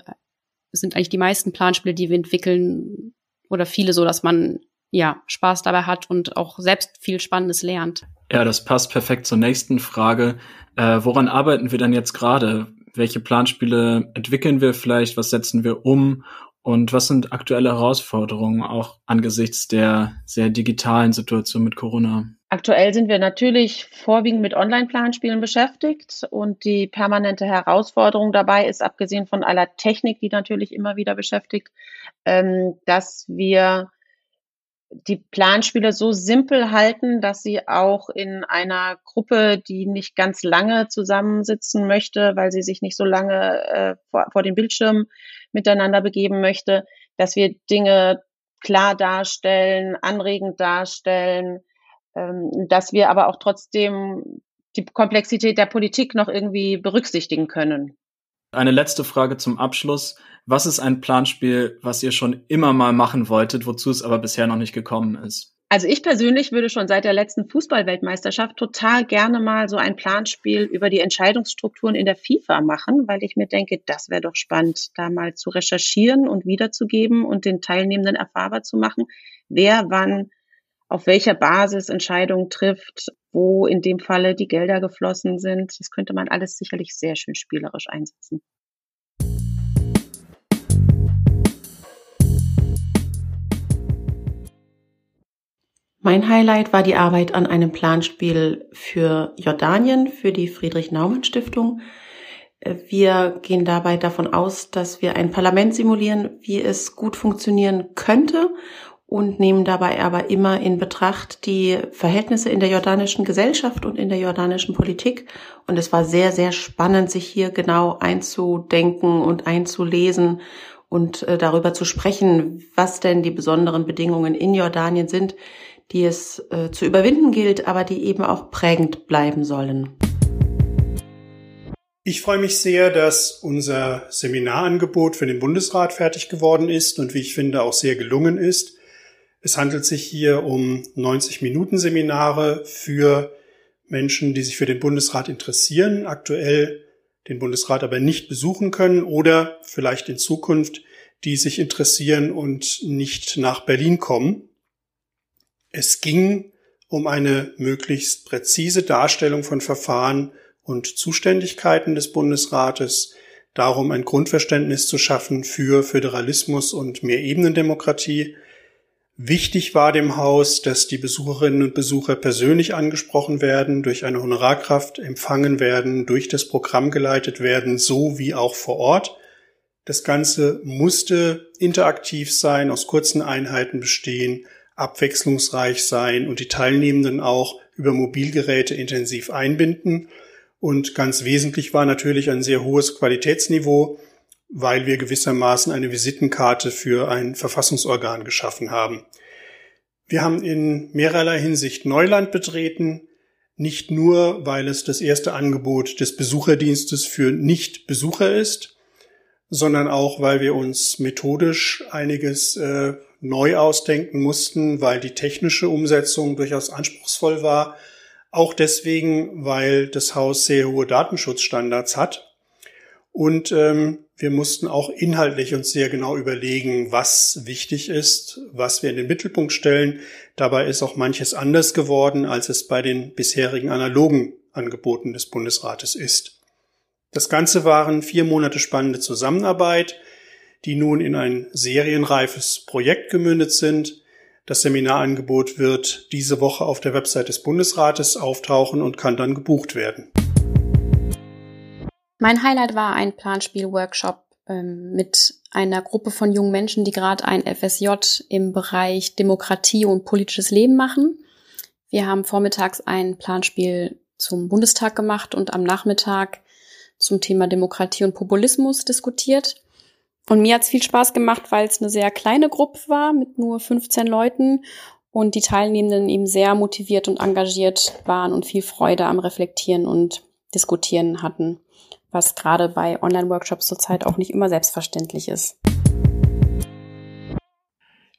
sind 0.71 0.95
eigentlich 0.95 1.09
die 1.09 1.17
meisten 1.17 1.51
Planspiele, 1.51 1.93
die 1.93 2.09
wir 2.09 2.15
entwickeln 2.15 3.13
oder 3.49 3.65
viele 3.65 3.93
so, 3.93 4.05
dass 4.05 4.23
man 4.23 4.59
ja 4.91 5.21
Spaß 5.27 5.61
dabei 5.61 5.83
hat 5.83 6.09
und 6.09 6.37
auch 6.37 6.59
selbst 6.59 6.97
viel 6.99 7.19
Spannendes 7.19 7.61
lernt. 7.61 8.03
Ja, 8.31 8.43
das 8.43 8.63
passt 8.63 8.91
perfekt 8.91 9.25
zur 9.25 9.37
nächsten 9.37 9.79
Frage. 9.79 10.37
Äh, 10.75 10.99
woran 11.01 11.27
arbeiten 11.27 11.71
wir 11.71 11.77
denn 11.77 11.93
jetzt 11.93 12.13
gerade? 12.13 12.67
Welche 12.93 13.19
Planspiele 13.19 14.11
entwickeln 14.15 14.61
wir 14.61 14.73
vielleicht? 14.73 15.17
Was 15.17 15.29
setzen 15.29 15.63
wir 15.63 15.85
um? 15.85 16.23
Und 16.63 16.93
was 16.93 17.07
sind 17.07 17.33
aktuelle 17.33 17.69
Herausforderungen 17.69 18.61
auch 18.61 18.99
angesichts 19.05 19.67
der 19.67 20.13
sehr 20.25 20.49
digitalen 20.49 21.11
Situation 21.11 21.63
mit 21.63 21.75
Corona? 21.75 22.25
Aktuell 22.49 22.93
sind 22.93 23.07
wir 23.07 23.17
natürlich 23.17 23.85
vorwiegend 23.85 24.41
mit 24.41 24.53
Online-Planspielen 24.53 25.41
beschäftigt 25.41 26.27
und 26.29 26.63
die 26.65 26.85
permanente 26.85 27.45
Herausforderung 27.45 28.31
dabei 28.31 28.67
ist, 28.67 28.83
abgesehen 28.83 29.25
von 29.25 29.43
aller 29.43 29.75
Technik, 29.77 30.19
die 30.19 30.29
natürlich 30.29 30.73
immer 30.73 30.97
wieder 30.97 31.15
beschäftigt, 31.15 31.69
ähm, 32.25 32.77
dass 32.85 33.25
wir 33.27 33.89
die 35.07 35.23
Planspiele 35.31 35.93
so 35.93 36.11
simpel 36.11 36.71
halten, 36.71 37.21
dass 37.21 37.41
sie 37.41 37.67
auch 37.67 38.09
in 38.09 38.43
einer 38.43 38.97
Gruppe, 39.05 39.57
die 39.57 39.85
nicht 39.85 40.15
ganz 40.15 40.43
lange 40.43 40.89
zusammensitzen 40.89 41.87
möchte, 41.87 42.33
weil 42.35 42.51
sie 42.51 42.61
sich 42.61 42.81
nicht 42.81 42.97
so 42.97 43.05
lange 43.05 43.63
äh, 43.67 43.95
vor, 44.09 44.27
vor 44.33 44.43
dem 44.43 44.55
Bildschirm 44.55 45.05
miteinander 45.53 46.01
begeben 46.01 46.41
möchte, 46.41 46.85
dass 47.17 47.35
wir 47.35 47.55
Dinge 47.69 48.21
klar 48.61 48.95
darstellen, 48.95 49.95
anregend 50.01 50.59
darstellen, 50.59 51.59
ähm, 52.15 52.67
dass 52.69 52.93
wir 52.93 53.09
aber 53.09 53.27
auch 53.27 53.37
trotzdem 53.39 54.41
die 54.75 54.85
Komplexität 54.85 55.57
der 55.57 55.65
Politik 55.65 56.15
noch 56.15 56.27
irgendwie 56.27 56.77
berücksichtigen 56.77 57.47
können. 57.47 57.97
Eine 58.53 58.71
letzte 58.71 59.03
Frage 59.03 59.37
zum 59.37 59.57
Abschluss. 59.57 60.17
Was 60.45 60.65
ist 60.65 60.79
ein 60.79 61.01
Planspiel, 61.01 61.79
was 61.81 62.03
ihr 62.03 62.11
schon 62.11 62.43
immer 62.47 62.73
mal 62.73 62.93
machen 62.93 63.29
wolltet, 63.29 63.65
wozu 63.65 63.89
es 63.89 64.03
aber 64.03 64.19
bisher 64.19 64.47
noch 64.47 64.55
nicht 64.55 64.73
gekommen 64.73 65.15
ist? 65.15 65.55
Also 65.71 65.87
ich 65.87 66.03
persönlich 66.03 66.51
würde 66.51 66.67
schon 66.67 66.89
seit 66.89 67.05
der 67.05 67.13
letzten 67.13 67.47
Fußballweltmeisterschaft 67.47 68.57
total 68.57 69.05
gerne 69.05 69.39
mal 69.39 69.69
so 69.69 69.77
ein 69.77 69.95
Planspiel 69.95 70.63
über 70.63 70.89
die 70.89 70.99
Entscheidungsstrukturen 70.99 71.95
in 71.95 72.05
der 72.05 72.17
FIFA 72.17 72.59
machen, 72.59 73.07
weil 73.07 73.23
ich 73.23 73.37
mir 73.37 73.47
denke, 73.47 73.81
das 73.85 74.09
wäre 74.09 74.19
doch 74.19 74.35
spannend, 74.35 74.89
da 74.95 75.09
mal 75.09 75.33
zu 75.33 75.49
recherchieren 75.49 76.27
und 76.27 76.45
wiederzugeben 76.45 77.23
und 77.23 77.45
den 77.45 77.61
Teilnehmenden 77.61 78.17
erfahrbar 78.17 78.63
zu 78.63 78.75
machen, 78.75 79.05
wer 79.47 79.85
wann 79.87 80.31
auf 80.89 81.07
welcher 81.07 81.35
Basis 81.35 81.87
Entscheidungen 81.87 82.49
trifft, 82.49 83.05
wo 83.31 83.65
in 83.65 83.81
dem 83.81 83.99
Falle 83.99 84.35
die 84.35 84.49
Gelder 84.49 84.81
geflossen 84.81 85.39
sind. 85.39 85.73
Das 85.79 85.89
könnte 85.89 86.13
man 86.13 86.27
alles 86.27 86.57
sicherlich 86.57 86.97
sehr 86.97 87.15
schön 87.15 87.35
spielerisch 87.35 87.87
einsetzen. 87.87 88.41
Mein 96.03 96.27
Highlight 96.27 96.73
war 96.73 96.81
die 96.81 96.95
Arbeit 96.95 97.35
an 97.35 97.45
einem 97.45 97.71
Planspiel 97.71 98.67
für 98.73 99.33
Jordanien, 99.37 100.07
für 100.07 100.31
die 100.31 100.47
Friedrich-Naumann-Stiftung. 100.47 101.81
Wir 102.89 103.39
gehen 103.43 103.65
dabei 103.65 103.97
davon 103.97 104.33
aus, 104.33 104.71
dass 104.71 105.03
wir 105.03 105.15
ein 105.15 105.29
Parlament 105.29 105.75
simulieren, 105.75 106.39
wie 106.41 106.59
es 106.59 106.95
gut 106.95 107.15
funktionieren 107.15 107.89
könnte 107.93 108.49
und 109.05 109.39
nehmen 109.39 109.63
dabei 109.63 110.01
aber 110.03 110.31
immer 110.31 110.59
in 110.59 110.79
Betracht 110.79 111.45
die 111.45 111.77
Verhältnisse 111.91 112.49
in 112.49 112.59
der 112.59 112.69
jordanischen 112.69 113.23
Gesellschaft 113.23 113.85
und 113.85 113.99
in 113.99 114.09
der 114.09 114.17
jordanischen 114.17 114.73
Politik. 114.73 115.27
Und 115.67 115.77
es 115.77 115.93
war 115.93 116.03
sehr, 116.03 116.31
sehr 116.31 116.51
spannend, 116.51 117.11
sich 117.11 117.27
hier 117.27 117.51
genau 117.51 117.99
einzudenken 117.99 119.21
und 119.21 119.45
einzulesen 119.45 120.41
und 120.91 121.23
äh, 121.23 121.37
darüber 121.37 121.73
zu 121.73 121.85
sprechen, 121.85 122.63
was 122.75 122.99
denn 122.99 123.23
die 123.23 123.31
besonderen 123.31 123.85
Bedingungen 123.85 124.35
in 124.35 124.53
Jordanien 124.53 125.07
sind, 125.07 125.35
die 125.91 126.05
es 126.05 126.43
äh, 126.51 126.71
zu 126.71 126.85
überwinden 126.85 127.31
gilt, 127.31 127.67
aber 127.67 127.83
die 127.83 128.03
eben 128.05 128.23
auch 128.23 128.51
prägend 128.51 129.07
bleiben 129.07 129.43
sollen. 129.43 129.89
Ich 132.03 132.21
freue 132.21 132.39
mich 132.39 132.57
sehr, 132.57 132.89
dass 132.89 133.31
unser 133.31 134.07
Seminarangebot 134.09 135.15
für 135.15 135.27
den 135.27 135.39
Bundesrat 135.39 135.93
fertig 135.93 136.29
geworden 136.29 136.69
ist 136.69 136.97
und 136.97 137.13
wie 137.13 137.19
ich 137.19 137.35
finde 137.35 137.61
auch 137.61 137.73
sehr 137.73 137.95
gelungen 137.95 138.37
ist. 138.37 138.77
Es 139.41 139.57
handelt 139.57 139.85
sich 139.85 140.03
hier 140.03 140.43
um 140.43 140.83
90 140.95 141.41
Minuten 141.41 141.77
Seminare 141.77 142.63
für 142.65 143.35
Menschen, 143.87 144.33
die 144.33 144.43
sich 144.43 144.57
für 144.57 144.65
den 144.65 144.79
Bundesrat 144.79 145.29
interessieren, 145.29 146.07
aktuell 146.07 146.83
den 147.27 147.39
Bundesrat 147.39 147.83
aber 147.83 147.99
nicht 147.99 148.29
besuchen 148.29 148.71
können 148.71 149.03
oder 149.03 149.59
vielleicht 149.63 150.09
in 150.09 150.17
Zukunft 150.17 150.81
die 151.23 151.37
sich 151.37 151.59
interessieren 151.59 152.31
und 152.31 152.79
nicht 152.83 153.37
nach 153.37 153.61
Berlin 153.61 153.99
kommen. 153.99 154.49
Es 155.71 156.01
ging 156.01 156.51
um 156.89 157.07
eine 157.07 157.53
möglichst 157.57 158.25
präzise 158.25 158.83
Darstellung 158.83 159.43
von 159.43 159.61
Verfahren 159.61 160.33
und 160.63 160.87
Zuständigkeiten 160.97 161.95
des 161.95 162.11
Bundesrates, 162.11 163.15
darum 163.53 163.91
ein 163.91 164.03
Grundverständnis 164.03 164.87
zu 164.87 164.97
schaffen 164.97 165.45
für 165.45 165.83
Föderalismus 165.83 166.73
und 166.73 167.03
Mehrebenendemokratie. 167.03 168.35
Wichtig 169.15 169.73
war 169.73 169.93
dem 169.93 170.17
Haus, 170.17 170.61
dass 170.61 170.87
die 170.87 170.97
Besucherinnen 170.97 171.61
und 171.61 171.75
Besucher 171.75 172.15
persönlich 172.15 172.73
angesprochen 172.75 173.41
werden, 173.41 173.83
durch 173.83 174.03
eine 174.03 174.21
Honorarkraft 174.21 174.99
empfangen 174.99 175.59
werden, 175.61 176.05
durch 176.05 176.27
das 176.27 176.47
Programm 176.47 176.91
geleitet 176.91 177.39
werden, 177.39 177.77
so 177.77 178.17
wie 178.17 178.33
auch 178.33 178.55
vor 178.55 178.77
Ort. 178.77 179.15
Das 179.85 180.03
Ganze 180.03 180.59
musste 180.63 181.51
interaktiv 181.59 182.33
sein, 182.33 182.69
aus 182.69 182.87
kurzen 182.87 183.21
Einheiten 183.21 183.79
bestehen, 183.79 184.45
abwechslungsreich 184.81 185.83
sein 185.85 186.27
und 186.27 186.39
die 186.39 186.47
Teilnehmenden 186.47 187.19
auch 187.19 187.59
über 187.75 187.93
Mobilgeräte 187.93 188.75
intensiv 188.75 189.29
einbinden. 189.29 190.09
Und 190.59 190.95
ganz 190.95 191.23
wesentlich 191.23 191.73
war 191.73 191.85
natürlich 191.85 192.29
ein 192.29 192.43
sehr 192.43 192.63
hohes 192.63 192.97
Qualitätsniveau, 192.97 193.99
weil 194.49 194.85
wir 194.85 194.97
gewissermaßen 194.97 195.71
eine 195.71 195.91
Visitenkarte 195.91 196.71
für 196.71 197.09
ein 197.09 197.35
Verfassungsorgan 197.35 198.23
geschaffen 198.23 198.71
haben. 198.71 199.05
Wir 200.07 200.21
haben 200.21 200.43
in 200.43 200.91
mehrerlei 200.91 201.39
Hinsicht 201.39 201.85
Neuland 201.85 202.31
betreten, 202.31 203.07
nicht 203.55 203.91
nur, 203.91 204.45
weil 204.45 204.67
es 204.67 204.83
das 204.83 204.99
erste 204.99 205.33
Angebot 205.33 205.99
des 205.99 206.17
Besucherdienstes 206.17 207.05
für 207.05 207.31
Nicht-Besucher 207.31 208.35
ist, 208.35 208.77
sondern 209.49 209.87
auch, 209.87 210.19
weil 210.19 210.41
wir 210.41 210.55
uns 210.55 210.99
methodisch 210.99 211.83
einiges 211.91 212.57
äh, 212.57 212.93
neu 213.21 213.55
ausdenken 213.55 214.19
mussten, 214.19 214.81
weil 214.81 214.99
die 214.99 215.15
technische 215.15 215.69
Umsetzung 215.69 216.35
durchaus 216.35 216.69
anspruchsvoll 216.69 217.43
war. 217.43 217.77
Auch 218.31 218.53
deswegen, 218.53 219.45
weil 219.45 219.87
das 219.87 220.15
Haus 220.15 220.45
sehr 220.45 220.67
hohe 220.69 220.87
Datenschutzstandards 220.87 221.95
hat. 221.95 222.27
Und 223.13 223.51
ähm, 223.51 224.05
wir 224.15 224.31
mussten 224.31 224.67
auch 224.67 224.89
inhaltlich 224.89 225.53
uns 225.53 225.71
sehr 225.71 225.89
genau 225.89 226.15
überlegen, 226.15 226.91
was 226.91 227.41
wichtig 227.45 227.89
ist, 227.89 228.39
was 228.53 228.83
wir 228.83 228.89
in 228.89 228.95
den 228.95 229.07
Mittelpunkt 229.07 229.51
stellen. 229.51 229.99
Dabei 230.35 230.67
ist 230.67 230.81
auch 230.81 230.95
manches 230.95 231.33
anders 231.33 231.73
geworden, 231.73 232.25
als 232.25 232.49
es 232.49 232.67
bei 232.67 232.81
den 232.81 233.13
bisherigen 233.13 233.69
analogen 233.69 234.33
Angeboten 234.53 235.13
des 235.13 235.25
Bundesrates 235.25 235.95
ist. 235.95 236.39
Das 237.11 237.27
Ganze 237.27 237.65
waren 237.65 238.01
vier 238.01 238.23
Monate 238.23 238.59
spannende 238.59 238.99
Zusammenarbeit 238.99 239.97
die 240.65 240.75
nun 240.75 241.01
in 241.01 241.15
ein 241.15 241.47
serienreifes 241.51 242.65
Projekt 242.65 243.11
gemündet 243.11 243.51
sind. 243.51 244.01
Das 244.45 244.61
Seminarangebot 244.61 245.57
wird 245.57 246.11
diese 246.11 246.39
Woche 246.41 246.65
auf 246.65 246.79
der 246.79 246.93
Website 246.93 247.29
des 247.29 247.41
Bundesrates 247.41 248.17
auftauchen 248.17 248.81
und 248.81 248.97
kann 248.97 249.17
dann 249.17 249.35
gebucht 249.35 249.75
werden. 249.75 250.11
Mein 252.19 252.43
Highlight 252.43 252.75
war 252.75 252.93
ein 252.93 253.15
Planspiel-Workshop 253.15 254.23
ähm, 254.47 254.91
mit 254.93 255.33
einer 255.49 255.81
Gruppe 255.81 256.11
von 256.11 256.31
jungen 256.31 256.51
Menschen, 256.51 256.85
die 256.85 256.91
gerade 256.91 257.25
ein 257.25 257.43
FSJ 257.43 258.23
im 258.29 258.53
Bereich 258.53 259.15
Demokratie 259.15 259.85
und 259.85 260.05
politisches 260.05 260.51
Leben 260.51 260.75
machen. 260.75 261.17
Wir 261.89 262.05
haben 262.05 262.23
vormittags 262.23 262.79
ein 262.81 263.17
Planspiel 263.17 263.99
zum 264.17 264.49
Bundestag 264.49 264.95
gemacht 264.95 265.33
und 265.33 265.53
am 265.53 265.63
Nachmittag 265.63 266.41
zum 266.97 267.19
Thema 267.19 267.47
Demokratie 267.47 268.03
und 268.03 268.13
Populismus 268.13 268.85
diskutiert. 268.85 269.55
Und 270.31 270.41
mir 270.41 270.55
hat's 270.55 270.69
viel 270.69 270.81
Spaß 270.81 271.11
gemacht, 271.11 271.51
weil 271.51 271.67
es 271.67 271.81
eine 271.81 271.89
sehr 271.89 272.09
kleine 272.09 272.47
Gruppe 272.47 272.79
war 272.87 273.11
mit 273.11 273.37
nur 273.37 273.59
15 273.59 274.07
Leuten 274.07 274.63
und 275.11 275.35
die 275.35 275.41
Teilnehmenden 275.41 276.07
eben 276.07 276.25
sehr 276.25 276.55
motiviert 276.55 277.09
und 277.09 277.19
engagiert 277.19 278.01
waren 278.05 278.31
und 278.31 278.45
viel 278.45 278.61
Freude 278.61 279.07
am 279.07 279.19
Reflektieren 279.19 279.85
und 279.85 280.23
Diskutieren 280.55 281.21
hatten, 281.21 281.59
was 282.11 282.35
gerade 282.35 282.69
bei 282.69 283.03
Online-Workshops 283.03 283.67
zurzeit 283.67 284.05
auch 284.05 284.15
nicht 284.15 284.31
immer 284.31 284.47
selbstverständlich 284.47 285.27
ist. 285.27 285.59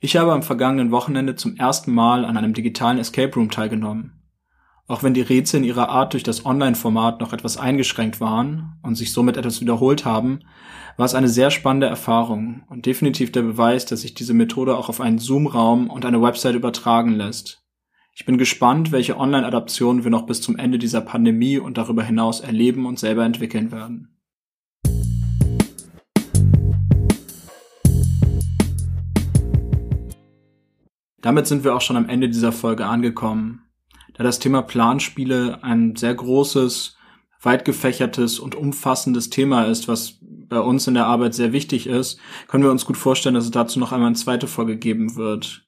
Ich 0.00 0.14
habe 0.14 0.32
am 0.32 0.42
vergangenen 0.42 0.90
Wochenende 0.90 1.34
zum 1.34 1.56
ersten 1.56 1.94
Mal 1.94 2.26
an 2.26 2.36
einem 2.36 2.52
digitalen 2.52 2.98
Escape 2.98 3.34
Room 3.34 3.50
teilgenommen. 3.50 4.21
Auch 4.88 5.04
wenn 5.04 5.14
die 5.14 5.20
Rätsel 5.20 5.60
in 5.60 5.64
ihrer 5.64 5.90
Art 5.90 6.12
durch 6.12 6.24
das 6.24 6.44
Online-Format 6.44 7.20
noch 7.20 7.32
etwas 7.32 7.56
eingeschränkt 7.56 8.20
waren 8.20 8.74
und 8.82 8.96
sich 8.96 9.12
somit 9.12 9.36
etwas 9.36 9.60
wiederholt 9.60 10.04
haben, 10.04 10.40
war 10.96 11.06
es 11.06 11.14
eine 11.14 11.28
sehr 11.28 11.52
spannende 11.52 11.86
Erfahrung 11.86 12.64
und 12.68 12.84
definitiv 12.84 13.30
der 13.30 13.42
Beweis, 13.42 13.86
dass 13.86 14.00
sich 14.00 14.14
diese 14.14 14.34
Methode 14.34 14.76
auch 14.76 14.88
auf 14.88 15.00
einen 15.00 15.20
Zoom-Raum 15.20 15.88
und 15.88 16.04
eine 16.04 16.20
Website 16.20 16.56
übertragen 16.56 17.12
lässt. 17.12 17.64
Ich 18.12 18.26
bin 18.26 18.38
gespannt, 18.38 18.90
welche 18.90 19.16
Online-Adaptionen 19.16 20.02
wir 20.02 20.10
noch 20.10 20.26
bis 20.26 20.42
zum 20.42 20.58
Ende 20.58 20.78
dieser 20.78 21.00
Pandemie 21.00 21.58
und 21.58 21.78
darüber 21.78 22.02
hinaus 22.02 22.40
erleben 22.40 22.84
und 22.84 22.98
selber 22.98 23.24
entwickeln 23.24 23.70
werden. 23.70 24.18
Damit 31.22 31.46
sind 31.46 31.62
wir 31.62 31.76
auch 31.76 31.80
schon 31.80 31.96
am 31.96 32.08
Ende 32.08 32.28
dieser 32.28 32.50
Folge 32.50 32.84
angekommen. 32.84 33.71
Da 34.14 34.24
das 34.24 34.38
Thema 34.38 34.62
Planspiele 34.62 35.62
ein 35.62 35.96
sehr 35.96 36.14
großes, 36.14 36.96
weit 37.40 37.64
gefächertes 37.64 38.38
und 38.38 38.54
umfassendes 38.54 39.30
Thema 39.30 39.64
ist, 39.64 39.88
was 39.88 40.18
bei 40.20 40.60
uns 40.60 40.86
in 40.86 40.94
der 40.94 41.06
Arbeit 41.06 41.34
sehr 41.34 41.52
wichtig 41.52 41.86
ist, 41.86 42.20
können 42.46 42.62
wir 42.62 42.70
uns 42.70 42.84
gut 42.84 42.96
vorstellen, 42.96 43.34
dass 43.34 43.44
es 43.44 43.50
dazu 43.50 43.80
noch 43.80 43.92
einmal 43.92 44.08
eine 44.08 44.16
zweite 44.16 44.46
Folge 44.46 44.76
geben 44.76 45.16
wird. 45.16 45.66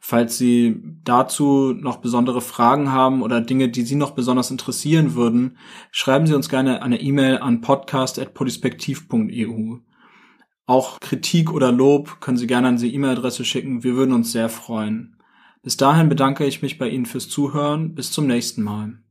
Falls 0.00 0.36
Sie 0.36 0.82
dazu 1.04 1.74
noch 1.78 1.98
besondere 1.98 2.40
Fragen 2.40 2.90
haben 2.90 3.22
oder 3.22 3.40
Dinge, 3.40 3.68
die 3.68 3.82
Sie 3.82 3.94
noch 3.94 4.12
besonders 4.12 4.50
interessieren 4.50 5.14
würden, 5.14 5.58
schreiben 5.92 6.26
Sie 6.26 6.34
uns 6.34 6.48
gerne 6.48 6.82
eine 6.82 7.00
E-Mail 7.00 7.38
an 7.38 7.60
podcast.polispektiv.eu. 7.60 9.76
Auch 10.66 10.98
Kritik 10.98 11.52
oder 11.52 11.70
Lob 11.70 12.20
können 12.20 12.36
Sie 12.36 12.48
gerne 12.48 12.66
an 12.66 12.78
die 12.78 12.92
E-Mail-Adresse 12.92 13.44
schicken. 13.44 13.84
Wir 13.84 13.94
würden 13.94 14.12
uns 14.12 14.32
sehr 14.32 14.48
freuen. 14.48 15.21
Bis 15.62 15.76
dahin 15.76 16.08
bedanke 16.08 16.44
ich 16.44 16.62
mich 16.62 16.78
bei 16.78 16.88
Ihnen 16.88 17.06
fürs 17.06 17.28
Zuhören. 17.28 17.94
Bis 17.94 18.10
zum 18.12 18.26
nächsten 18.26 18.62
Mal. 18.62 19.01